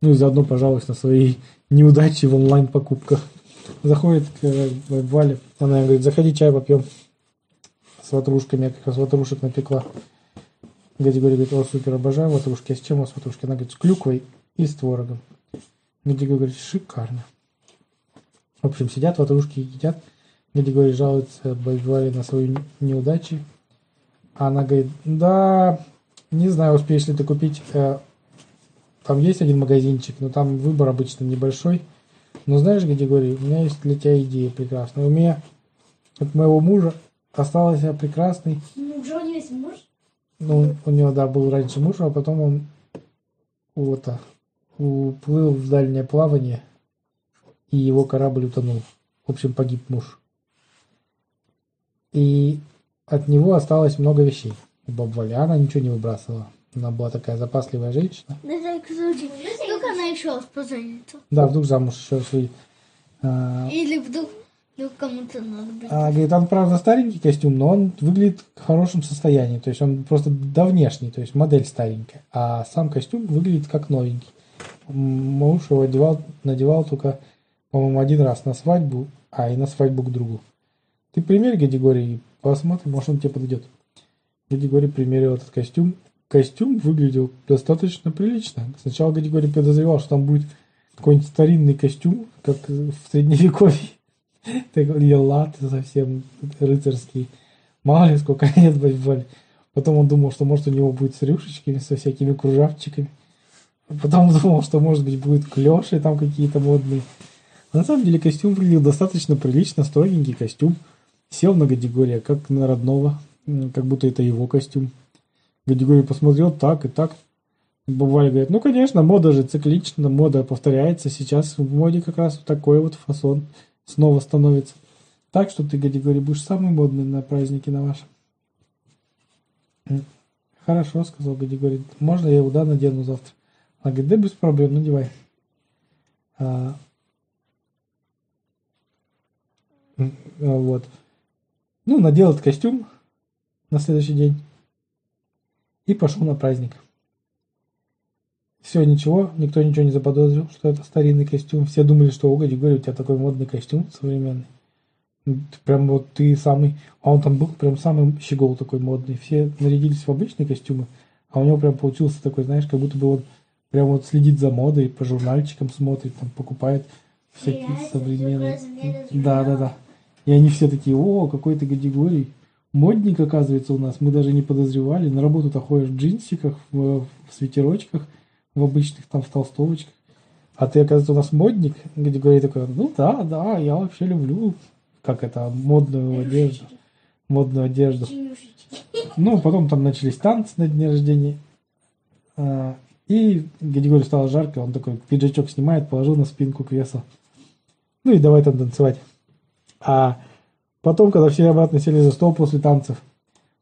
Ну 0.00 0.10
и 0.10 0.14
заодно 0.14 0.42
пожалуюсь 0.42 0.88
на 0.88 0.94
свои 0.94 1.34
неудачи 1.68 2.24
в 2.26 2.34
онлайн 2.34 2.66
покупках. 2.66 3.20
Заходит 3.82 4.24
к 4.40 4.44
э, 4.44 4.70
Вале, 4.88 5.38
она 5.58 5.82
говорит, 5.82 6.02
заходи 6.02 6.34
чай 6.34 6.52
попьем 6.52 6.84
с 8.06 8.12
ватрушками, 8.12 8.64
я 8.64 8.70
как 8.70 8.86
раз 8.86 8.96
ватрушек 8.96 9.42
напекла. 9.42 9.84
Категория 10.98 11.34
говорит, 11.36 11.52
о, 11.52 11.64
супер, 11.64 11.94
обожаю 11.94 12.30
ватрушки. 12.30 12.72
А 12.72 12.76
с 12.76 12.80
чем 12.80 12.98
у 12.98 13.00
вас 13.00 13.12
ватрушки? 13.14 13.44
Она 13.44 13.54
говорит, 13.54 13.72
с 13.72 13.76
клюквой 13.76 14.22
и 14.56 14.66
с 14.66 14.74
творогом. 14.74 15.18
Категория 16.04 16.36
говорит, 16.36 16.56
шикарно. 16.56 17.24
В 18.62 18.66
общем, 18.66 18.88
сидят, 18.88 19.18
ватрушки 19.18 19.60
едят. 19.60 20.00
Григорий 20.54 20.92
жалуется 20.92 21.54
Байваре 21.54 22.10
на 22.12 22.22
свои 22.22 22.54
неудачи. 22.80 23.42
А 24.34 24.48
она 24.48 24.64
говорит, 24.64 24.86
да, 25.04 25.80
не 26.30 26.48
знаю, 26.48 26.74
успеешь 26.74 27.06
ли 27.08 27.14
ты 27.14 27.24
купить. 27.24 27.62
э, 27.72 27.98
Там 29.04 29.18
есть 29.20 29.42
один 29.42 29.58
магазинчик, 29.58 30.16
но 30.20 30.28
там 30.28 30.56
выбор 30.58 30.88
обычно 30.88 31.24
небольшой. 31.24 31.82
Но 32.46 32.58
знаешь, 32.58 32.84
Григорий, 32.84 33.34
у 33.34 33.40
меня 33.40 33.64
есть 33.64 33.82
для 33.82 33.96
тебя 33.96 34.20
идея 34.22 34.50
прекрасная. 34.50 35.06
У 35.06 35.10
меня 35.10 35.42
от 36.18 36.34
моего 36.34 36.60
мужа 36.60 36.94
остался 37.38 37.92
прекрасный 37.92 38.60
ну 38.74 38.96
уже 39.00 39.16
у 39.16 39.20
него 39.20 39.34
есть 39.34 39.50
муж. 39.50 39.74
ну, 40.38 40.74
у 40.84 40.90
него, 40.90 41.12
да, 41.12 41.26
был 41.26 41.50
раньше 41.50 41.80
муж, 41.80 41.96
а 42.00 42.10
потом 42.10 42.40
он 42.40 42.66
вот, 43.74 44.08
уплыл 44.78 45.50
в 45.50 45.68
дальнее 45.68 46.04
плавание, 46.04 46.62
и 47.70 47.76
его 47.76 48.04
корабль 48.04 48.46
утонул. 48.46 48.82
В 49.26 49.32
общем, 49.32 49.52
погиб 49.52 49.80
муж. 49.88 50.18
И 52.12 52.58
от 53.06 53.28
него 53.28 53.54
осталось 53.54 53.98
много 53.98 54.22
вещей. 54.22 54.52
У 54.86 54.92
бабы 54.92 55.12
Вали. 55.12 55.32
А 55.34 55.44
Она 55.44 55.58
ничего 55.58 55.82
не 55.82 55.90
выбрасывала. 55.90 56.48
Она 56.74 56.90
была 56.90 57.10
такая 57.10 57.36
запасливая 57.36 57.92
женщина. 57.92 58.38
На 58.42 58.58
всякий 58.58 58.94
случай. 58.94 59.28
Вдруг 59.28 59.84
она 59.84 60.04
еще 60.04 60.28
раз 60.34 60.44
поженится. 60.44 61.18
Да, 61.30 61.46
вдруг 61.46 61.64
замуж 61.64 61.94
еще 61.96 62.20
свои. 62.20 62.48
А, 63.22 63.68
Или 63.70 63.98
вдруг, 63.98 64.30
вдруг 64.76 64.92
кому-то 64.96 65.40
надо 65.40 65.72
будет. 65.72 65.88
А, 65.90 66.10
говорит, 66.10 66.32
он, 66.32 66.46
правда, 66.46 66.76
старенький 66.76 67.18
костюм, 67.18 67.58
но 67.58 67.68
он 67.68 67.92
выглядит 68.00 68.44
в 68.54 68.64
хорошем 68.64 69.02
состоянии. 69.02 69.58
То 69.58 69.70
есть 69.70 69.82
он 69.82 70.04
просто 70.04 70.30
до 70.30 70.64
внешний, 70.64 71.10
то 71.10 71.20
есть 71.20 71.34
модель 71.34 71.64
старенькая. 71.64 72.22
А 72.32 72.64
сам 72.64 72.90
костюм 72.90 73.26
выглядит 73.26 73.68
как 73.68 73.88
новенький. 73.88 74.28
Муж 74.88 75.70
его 75.70 75.82
одевал, 75.82 76.22
надевал 76.44 76.84
только, 76.84 77.18
по-моему, 77.70 77.98
один 77.98 78.20
раз 78.20 78.44
на 78.44 78.54
свадьбу, 78.54 79.08
а 79.30 79.50
и 79.50 79.56
на 79.56 79.66
свадьбу 79.66 80.02
к 80.02 80.12
другу. 80.12 80.40
Ты 81.12 81.22
примерь 81.22 81.58
категории 81.58 82.06
и 82.06 82.20
посмотрим, 82.40 82.92
может 82.92 83.08
он 83.08 83.18
тебе 83.18 83.30
подойдет. 83.30 83.64
Категория 84.48 84.88
примерил 84.88 85.34
этот 85.34 85.50
костюм. 85.50 85.96
Костюм 86.28 86.78
выглядел 86.78 87.30
достаточно 87.48 88.10
прилично. 88.10 88.64
Сначала 88.80 89.12
категория 89.12 89.48
подозревал, 89.48 89.98
что 89.98 90.10
там 90.10 90.24
будет 90.24 90.46
какой-нибудь 90.94 91.28
старинный 91.28 91.74
костюм, 91.74 92.26
как 92.42 92.56
в 92.68 92.92
средневековье. 93.10 93.95
Такой 94.74 95.14
лат 95.14 95.56
совсем 95.60 96.22
рыцарский. 96.60 97.28
Мало 97.84 98.10
ли 98.10 98.18
сколько 98.18 98.46
лет 98.56 98.76
воевали. 98.76 99.26
Потом 99.74 99.98
он 99.98 100.08
думал, 100.08 100.32
что 100.32 100.44
может 100.44 100.66
у 100.68 100.70
него 100.70 100.92
будет 100.92 101.14
с 101.14 101.22
рюшечками, 101.22 101.78
со 101.78 101.96
всякими 101.96 102.32
кружавчиками. 102.32 103.08
Потом 104.00 104.32
думал, 104.42 104.62
что 104.62 104.80
может 104.80 105.04
быть 105.04 105.18
будет 105.18 105.46
клёши 105.48 106.00
там 106.00 106.18
какие-то 106.18 106.60
модные. 106.60 107.02
На 107.72 107.84
самом 107.84 108.04
деле 108.04 108.18
костюм 108.18 108.54
выглядел 108.54 108.80
достаточно 108.80 109.36
прилично, 109.36 109.84
строгенький 109.84 110.34
костюм. 110.34 110.76
Сел 111.28 111.54
на 111.54 111.66
Гадигория, 111.66 112.20
как 112.20 112.48
на 112.48 112.66
родного, 112.66 113.20
как 113.74 113.84
будто 113.84 114.06
это 114.06 114.22
его 114.22 114.46
костюм. 114.46 114.90
Гадигорий 115.66 116.04
посмотрел 116.04 116.52
так 116.52 116.84
и 116.84 116.88
так. 116.88 117.16
Бабаля 117.88 118.30
говорит, 118.30 118.50
ну 118.50 118.60
конечно, 118.60 119.02
мода 119.02 119.32
же 119.32 119.42
циклична, 119.42 120.08
мода 120.08 120.42
повторяется. 120.42 121.10
Сейчас 121.10 121.58
в 121.58 121.74
моде 121.74 122.00
как 122.00 122.18
раз 122.18 122.38
такой 122.38 122.80
вот 122.80 122.94
фасон 122.94 123.42
снова 123.86 124.20
становится. 124.20 124.74
Так 125.30 125.50
что 125.50 125.66
ты, 125.66 125.78
Гадигорий, 125.78 126.20
будешь 126.20 126.42
самый 126.42 126.70
модный 126.70 127.04
на 127.04 127.22
празднике 127.22 127.70
на 127.70 127.82
вашем. 127.82 128.06
Хорошо, 130.64 131.04
сказал 131.04 131.34
Гадигорий. 131.34 131.84
Можно 132.00 132.28
я 132.28 132.38
его, 132.38 132.50
да, 132.50 132.64
надену 132.64 133.04
завтра? 133.04 133.32
Она 133.80 133.92
говорит, 133.92 134.08
да 134.08 134.16
без 134.16 134.30
проблем, 134.32 134.74
надевай. 134.74 135.10
А, 136.38 136.76
м, 139.96 140.12
а, 140.40 140.44
вот. 140.44 140.84
Ну, 141.86 142.00
надел 142.00 142.30
этот 142.30 142.42
костюм 142.42 142.86
на 143.70 143.78
следующий 143.78 144.14
день 144.14 144.42
и 145.86 145.94
пошел 145.94 146.24
на 146.24 146.34
праздник. 146.34 146.76
Все, 148.66 148.82
ничего, 148.82 149.30
никто 149.38 149.62
ничего 149.62 149.84
не 149.84 149.92
заподозрил, 149.92 150.48
что 150.50 150.68
это 150.68 150.82
старинный 150.82 151.24
костюм. 151.24 151.66
Все 151.66 151.84
думали, 151.84 152.10
что, 152.10 152.32
о, 152.32 152.36
Гадигорий, 152.36 152.74
у 152.74 152.78
тебя 152.78 152.94
такой 152.94 153.16
модный 153.16 153.46
костюм 153.46 153.86
современный. 153.92 154.46
Прям 155.64 155.86
вот 155.86 156.08
ты 156.14 156.34
самый... 156.34 156.74
А 157.00 157.12
он 157.12 157.22
там 157.22 157.36
был 157.36 157.46
прям 157.46 157.78
самый 157.78 158.14
щегол 158.20 158.56
такой 158.56 158.80
модный. 158.80 159.18
Все 159.22 159.52
нарядились 159.60 160.02
в 160.04 160.08
обычные 160.08 160.48
костюмы, 160.48 160.86
а 161.30 161.38
у 161.38 161.44
него 161.44 161.58
прям 161.58 161.74
получился 161.74 162.20
такой, 162.20 162.42
знаешь, 162.42 162.66
как 162.66 162.80
будто 162.80 162.98
бы 162.98 163.06
он 163.06 163.22
прям 163.70 163.86
вот 163.86 164.04
следит 164.04 164.40
за 164.40 164.50
модой, 164.50 164.88
по 164.88 165.04
журнальчикам 165.04 165.70
смотрит, 165.70 166.16
там 166.16 166.28
покупает 166.30 166.86
всякие 167.34 167.68
Реально, 167.68 167.88
современные. 167.92 169.06
Да, 169.12 169.44
да, 169.44 169.56
да. 169.56 169.76
И 170.24 170.32
они 170.32 170.48
все 170.48 170.66
такие, 170.66 170.96
о, 170.96 171.28
какой 171.28 171.54
ты 171.54 171.66
Гадигорий. 171.66 172.32
Модник, 172.72 173.20
оказывается, 173.20 173.74
у 173.74 173.78
нас. 173.78 173.98
Мы 174.00 174.10
даже 174.10 174.32
не 174.32 174.42
подозревали. 174.42 175.08
На 175.08 175.22
работу-то 175.22 175.60
ходишь 175.60 175.88
в 175.88 175.96
джинсиках, 175.96 176.58
в, 176.72 177.02
в 177.02 177.08
свитерочках, 177.30 178.08
в 178.56 178.64
обычных 178.64 179.06
там 179.06 179.22
в 179.22 179.28
толстовочках. 179.28 179.92
а 180.56 180.66
ты, 180.66 180.80
оказывается, 180.80 181.12
у 181.12 181.14
нас 181.14 181.30
модник? 181.30 181.74
Григорий 181.94 182.40
такой, 182.40 182.66
ну 182.66 182.92
да, 182.96 183.22
да, 183.22 183.58
я 183.58 183.76
вообще 183.76 184.06
люблю, 184.06 184.54
как 185.02 185.22
это, 185.22 185.48
модную 185.50 186.22
одежду. 186.22 186.64
Модную 187.28 187.66
одежду. 187.66 188.06
Ну, 189.16 189.40
потом 189.40 189.68
там 189.68 189.84
начались 189.84 190.16
танцы 190.16 190.54
на 190.56 190.66
дне 190.66 190.88
рождения. 190.88 191.36
А, 192.36 192.76
И 193.08 193.46
Григорию 193.60 194.04
стало 194.04 194.28
жарко, 194.28 194.58
он 194.58 194.72
такой 194.72 194.96
пиджачок 195.08 195.50
снимает, 195.50 195.88
положил 195.88 196.16
на 196.16 196.24
спинку 196.24 196.64
кресла. 196.64 197.04
Ну 198.04 198.12
и 198.12 198.18
давай 198.18 198.42
там 198.42 198.58
танцевать. 198.58 198.98
А 199.80 200.18
потом, 200.80 201.10
когда 201.10 201.28
все 201.28 201.48
обратно 201.48 201.78
сели 201.78 202.00
за 202.00 202.10
стол 202.12 202.34
после 202.34 202.58
танцев, 202.58 203.00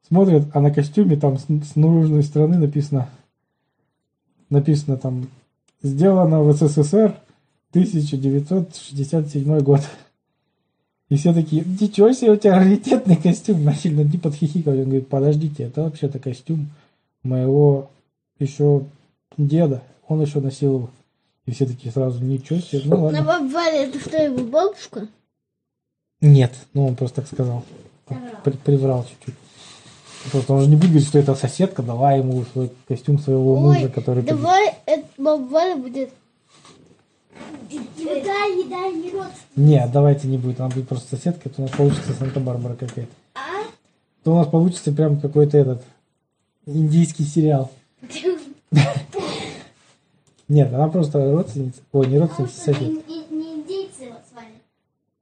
смотрят, 0.07 0.47
а 0.53 0.61
на 0.61 0.71
костюме 0.71 1.17
там 1.17 1.39
с, 1.39 1.45
с 1.45 1.77
наружной 1.77 2.23
стороны 2.23 2.59
написано, 2.59 3.09
написано 4.55 4.97
там, 4.97 5.29
сделано 5.83 6.43
в 6.43 6.53
СССР 6.55 7.15
1967 7.71 9.61
год. 9.61 9.81
И 11.11 11.17
все 11.17 11.35
такие, 11.35 11.65
ничего 11.65 12.13
себе, 12.13 12.33
у 12.33 12.37
тебя 12.37 12.57
раритетный 12.59 13.17
костюм. 13.17 13.63
Начали 13.65 13.95
над 13.95 14.11
ним 14.13 14.21
подхихикать. 14.21 14.79
Он 14.79 14.85
говорит, 14.85 15.09
подождите, 15.09 15.65
это 15.65 15.83
вообще-то 15.83 16.19
костюм 16.19 16.71
моего 17.23 17.91
еще 18.39 18.85
деда. 19.37 19.83
Он 20.09 20.23
еще 20.23 20.41
носил 20.41 20.75
его. 20.77 20.91
И 21.47 21.51
все 21.51 21.67
такие 21.67 21.93
сразу, 21.93 22.25
ничего 22.25 22.59
себе, 22.59 22.83
ну 22.87 22.97
На 22.97 23.03
ладно. 23.03 23.23
бабале 23.23 23.85
это 23.85 23.99
что, 24.01 24.17
его 24.17 24.45
бабушка? 24.45 25.09
Нет, 26.23 26.55
ну 26.73 26.87
он 26.87 26.97
просто 26.97 27.17
так 27.17 27.27
сказал. 27.31 27.63
При- 28.43 28.53
приврал 28.57 29.05
чуть-чуть. 29.05 29.35
Просто 30.31 30.53
он 30.55 30.63
же 30.63 30.69
не 30.69 30.77
будет 30.77 30.91
говорить, 30.91 31.09
что 31.09 31.19
это 31.19 31.35
соседка 31.35 31.83
дала 31.83 32.13
ему 32.13 32.45
свой 32.53 32.71
костюм 32.89 33.19
своего 33.19 33.57
мужа, 33.57 33.85
Ой, 33.85 33.89
который... 33.91 34.23
погиб. 34.23 34.37
давай 34.41 34.75
это 34.87 35.05
бабаля 35.19 35.77
будет. 35.77 36.11
Еда, 37.71 38.45
еда, 38.45 38.89
не. 38.91 39.13
Нет, 39.57 39.91
давайте 39.93 40.29
не 40.29 40.39
будет, 40.39 40.61
она 40.61 40.69
будет 40.71 40.89
просто 40.89 41.17
соседка, 41.17 41.49
то 41.49 41.63
у 41.63 41.63
нас 41.63 41.71
получится 41.73 42.13
Санта-Барбара 42.13 42.75
какая-то. 42.75 43.11
А? 43.35 43.65
То 44.23 44.33
у 44.33 44.37
нас 44.37 44.47
получится 44.49 44.93
прям 44.93 45.21
какой-то 45.21 45.59
этот 45.59 45.83
индийский 46.67 47.25
сериал. 47.25 47.71
Нет, 50.49 50.73
она 50.73 50.89
просто 50.89 51.33
родственница. 51.33 51.81
Ой, 51.93 52.07
не 52.07 52.19
родственница, 52.19 52.61
сосед. 52.61 52.81
Не, 52.83 52.89
не- 52.89 53.27
не 53.31 53.55
индейцы 53.55 54.11
вот 54.11 54.21
с 54.31 54.35
вами. 54.35 54.61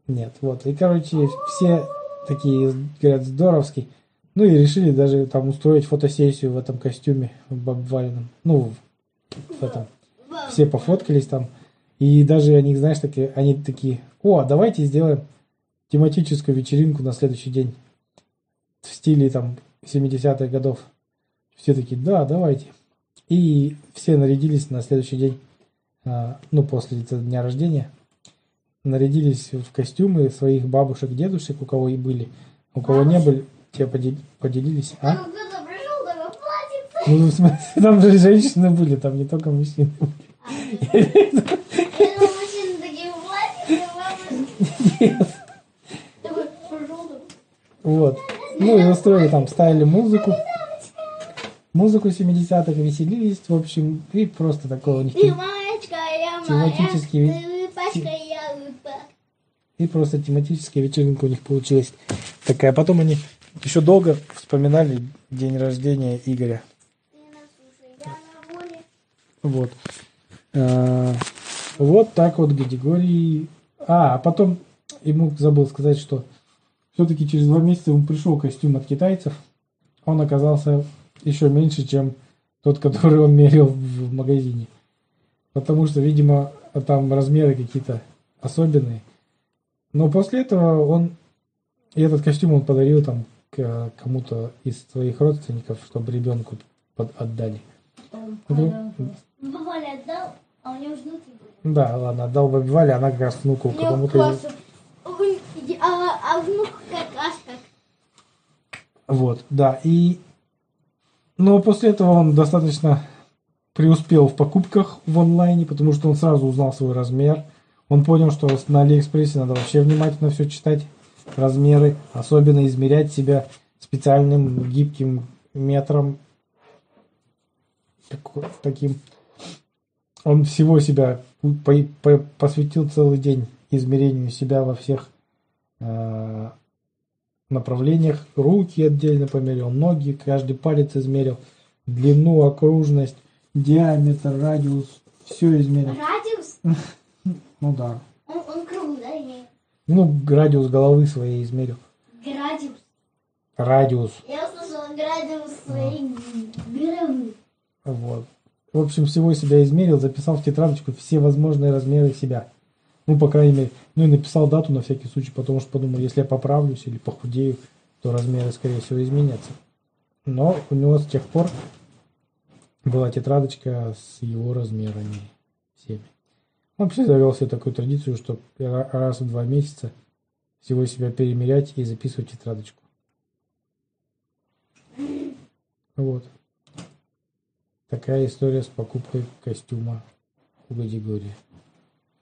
Нет, 0.09 0.35
вот. 0.41 0.67
И, 0.67 0.75
короче, 0.75 1.29
все 1.49 1.87
такие 2.27 2.75
говорят 3.01 3.25
здоровский. 3.25 3.89
Ну 4.35 4.45
и 4.45 4.51
решили 4.51 4.91
даже 4.91 5.27
там 5.27 5.49
устроить 5.49 5.85
фотосессию 5.85 6.53
в 6.53 6.57
этом 6.57 6.79
костюме 6.79 7.33
бабвальном. 7.51 8.29
Ну, 8.45 8.73
в, 9.31 9.61
в 9.61 9.63
этом. 9.63 9.87
Все 10.51 10.67
пофоткались 10.67 11.27
там. 11.27 11.49
И 11.99 12.25
даже 12.25 12.55
они, 12.55 12.75
знаешь, 12.75 12.99
такие, 12.99 13.33
они 13.37 13.55
такие, 13.55 14.01
о, 14.23 14.39
а 14.39 14.45
давайте 14.45 14.85
сделаем 14.85 15.21
тематическую 15.89 16.57
вечеринку 16.57 17.03
на 17.03 17.13
следующий 17.13 17.51
день. 17.51 17.75
В 18.81 18.89
стиле 18.89 19.29
там 19.31 19.57
70-х 19.85 20.47
годов. 20.47 20.81
Все 21.55 21.75
такие, 21.75 22.01
да, 22.01 22.25
давайте. 22.25 22.67
И 23.29 23.77
все 23.95 24.17
нарядились 24.17 24.71
на 24.71 24.83
следующий 24.83 25.17
день, 25.17 25.39
а, 26.05 26.41
ну, 26.51 26.63
после 26.65 26.99
дня 26.99 27.43
рождения, 27.43 27.91
нарядились 28.85 29.53
в 29.53 29.71
костюмы 29.73 30.29
своих 30.31 30.67
бабушек, 30.67 31.11
дедушек, 31.11 31.61
у 31.63 31.67
кого 31.67 31.89
и 31.89 31.97
были. 31.97 32.29
У 32.75 32.81
кого 32.81 33.05
не 33.05 33.21
были, 33.21 33.45
те 33.73 33.87
подел- 33.87 34.19
поделились. 34.39 34.95
А? 35.01 35.17
Там 35.17 35.25
кто-то 35.33 35.65
пришел, 35.67 36.05
такой 36.05 36.31
платьице. 36.39 37.11
Ну, 37.11 37.27
в 37.27 37.33
смысле, 37.33 37.59
там 37.83 38.01
же 38.01 38.19
женщины 38.19 38.71
были, 38.71 38.97
там 38.97 39.17
не 39.17 39.25
только 39.25 39.51
мужчины. 39.51 39.91
Я 40.93 41.01
думал, 41.03 42.33
мужчины 42.41 42.79
такие 42.81 43.13
такой. 45.01 45.17
Вот. 47.83 48.19
Ну 48.59 48.79
и 48.79 48.85
устроили 48.91 49.29
там, 49.29 49.49
ставили 49.49 49.85
музыку. 49.85 50.33
Музыку 51.73 52.09
70-х, 52.09 52.71
веселились, 52.73 53.41
в 53.49 53.55
общем, 53.55 54.03
и 54.13 54.27
просто 54.27 54.69
такое 54.69 54.97
у 54.97 55.03
них. 55.03 55.15
Ты 55.15 55.33
маечка, 55.33 55.97
я 55.97 56.41
моя. 56.47 56.71
Тематический 56.71 57.21
ви- 57.21 57.33
Ты 57.33 57.69
пачка, 57.75 58.11
я. 58.11 58.43
И 59.79 59.87
просто 59.87 60.23
тематическая 60.23 60.83
вечеринка 60.83 61.25
у 61.25 61.29
них 61.29 61.41
получилась 61.41 61.93
такая. 62.45 62.73
Потом 62.75 63.01
они 63.01 63.17
еще 63.63 63.81
долго 63.81 64.17
вспоминали 64.35 65.03
день 65.31 65.57
рождения 65.57 66.21
Игоря. 66.25 66.63
Вот. 69.43 69.71
А, 70.55 71.15
Вот 71.79 72.15
так 72.15 72.39
вот 72.39 72.51
Григорий. 72.51 73.49
А, 73.79 74.15
а 74.15 74.19
потом 74.19 74.59
ему 75.03 75.33
забыл 75.39 75.67
сказать, 75.67 75.99
что 75.99 76.25
все-таки 76.95 77.29
через 77.29 77.47
два 77.47 77.59
месяца 77.59 77.91
ему 77.91 78.05
пришел 78.05 78.39
костюм 78.39 78.77
от 78.77 78.87
китайцев. 78.87 79.35
Он 80.05 80.21
оказался 80.21 80.85
еще 81.25 81.49
меньше, 81.49 81.87
чем 81.87 82.15
тот, 82.63 82.79
который 82.79 83.21
он 83.21 83.35
мерил 83.35 83.67
в 83.67 84.13
магазине. 84.13 84.67
Потому 85.53 85.87
что, 85.87 86.01
видимо, 86.01 86.53
там 86.87 87.13
размеры 87.13 87.55
какие-то 87.55 88.01
особенные. 88.41 89.03
Но 89.93 90.11
после 90.11 90.43
этого 90.43 90.87
он 90.87 91.13
и 91.95 92.03
этот 92.03 92.23
костюм 92.23 92.55
он 92.55 92.63
подарил 92.63 93.05
там 93.05 93.25
к 93.55 93.93
кому-то 94.03 94.51
из 94.65 94.83
своих 94.91 95.21
родственников, 95.21 95.79
чтобы 95.85 96.11
ребенку 96.11 96.57
под- 96.97 97.13
отдали. 97.21 97.61
Ну, 98.49 98.95
Бабаля 99.41 100.01
отдал, 100.01 100.35
а 100.63 100.73
у 100.73 100.79
него 100.79 100.97
же 100.97 101.03
внуки 101.03 101.29
были. 101.63 101.75
Да, 101.75 101.97
ладно, 101.99 102.25
отдал 102.25 102.49
бабе 102.49 102.71
Вале, 102.71 102.93
она 102.95 103.11
как 103.11 103.21
раз 103.21 103.39
внуку 103.45 103.71
кому-то... 103.71 104.35
А, 105.85 106.37
а 106.37 106.41
внук 106.41 106.71
как 106.91 107.09
аж 107.17 107.35
как. 107.45 108.81
Вот, 109.07 109.45
да, 109.51 109.81
и... 109.85 110.19
Но 111.37 111.61
после 111.61 111.91
этого 111.91 112.11
он 112.11 112.35
достаточно 112.35 113.07
преуспел 113.75 114.29
в 114.29 114.37
покупках 114.37 114.99
в 115.07 115.19
онлайне, 115.19 115.67
потому 115.67 115.93
что 115.93 116.09
он 116.09 116.15
сразу 116.15 116.47
узнал 116.47 116.73
свой 116.73 116.93
размер. 116.93 117.45
Он 117.89 118.05
понял, 118.05 118.31
что 118.31 118.49
на 118.69 118.83
Алиэкспрессе 118.83 119.41
надо 119.41 119.55
вообще 119.55 119.83
внимательно 119.83 120.31
все 120.31 120.49
читать, 120.49 120.87
размеры, 121.37 121.97
особенно 122.13 122.67
измерять 122.67 123.13
себя 123.13 123.47
специальным 123.81 124.71
гибким 124.71 125.27
метром, 125.55 126.19
таким. 128.63 129.01
Он 130.25 130.45
всего 130.45 130.79
себя 130.81 131.21
по- 131.65 131.85
по- 132.03 132.25
посвятил 132.39 132.89
целый 132.89 133.19
день 133.19 133.47
измерению 133.71 134.31
себя 134.31 134.63
во 134.63 134.75
всех 134.75 135.09
э, 135.81 136.51
направлениях. 137.51 138.25
Руки 138.37 138.83
отдельно 138.83 139.27
померил, 139.27 139.71
ноги, 139.71 140.13
каждый 140.13 140.55
палец 140.55 140.95
измерил, 140.95 141.39
длину, 141.87 142.43
окружность, 142.43 143.17
диаметр, 143.55 144.39
радиус, 144.39 144.87
все 145.25 145.61
измерил. 145.61 145.95
Радиус? 145.95 146.59
Ну 147.61 147.75
да. 147.75 147.99
Он, 148.27 148.43
он 148.49 148.67
круглый, 148.67 149.01
да? 149.01 149.15
или 149.15 149.45
Ну, 149.87 150.21
радиус 150.27 150.69
головы 150.69 151.07
своей 151.07 151.43
измерил. 151.43 151.77
Градиус. 152.25 152.79
Радиус. 153.57 154.13
Я 154.29 154.49
услышала 154.49 154.95
градиус 154.95 155.51
своей 155.67 156.09
головы. 156.67 157.35
Вот. 157.85 158.27
В 158.73 158.81
общем, 158.81 159.07
всего 159.07 159.35
себя 159.35 159.63
измерил, 159.65 160.01
записал 160.01 160.37
в 160.37 160.45
тетрадочку 160.45 160.93
все 160.93 161.19
возможные 161.19 161.73
размеры 161.73 162.15
себя. 162.15 162.49
Ну, 163.07 163.19
по 163.19 163.29
крайней 163.29 163.53
мере, 163.53 163.71
ну 163.97 164.05
и 164.05 164.07
написал 164.07 164.47
дату 164.47 164.73
на 164.73 164.83
всякий 164.83 165.09
случай, 165.09 165.33
потому 165.33 165.61
что 165.61 165.71
подумал, 165.71 165.99
если 165.99 166.21
я 166.21 166.27
поправлюсь 166.27 166.87
или 166.87 166.99
похудею, 166.99 167.57
то 168.01 168.13
размеры, 168.13 168.53
скорее 168.53 168.81
всего, 168.81 169.03
изменятся. 169.03 169.51
Но 170.25 170.57
у 170.71 170.75
него 170.75 170.99
с 170.99 171.07
тех 171.07 171.23
пор 171.27 171.49
была 172.85 173.11
тетрадочка 173.11 173.95
с 173.99 174.23
его 174.23 174.55
размерами 174.55 175.21
всеми. 175.77 176.01
Вообще 176.79 177.05
завел 177.05 177.35
себе 177.35 177.49
такую 177.49 177.75
традицию, 177.75 178.17
что 178.17 178.41
ра- 178.59 178.89
раз 178.93 179.21
в 179.21 179.29
два 179.29 179.45
месяца 179.45 179.93
всего 180.61 180.87
себя 180.87 181.11
перемерять 181.11 181.73
и 181.77 181.85
записывать 181.85 182.31
тетрадочку. 182.31 182.83
Вот. 185.97 186.25
Такая 187.89 188.27
история 188.27 188.63
с 188.63 188.67
покупкой 188.67 189.25
костюма 189.45 190.03
у 190.69 190.75
Гадигория. 190.75 191.35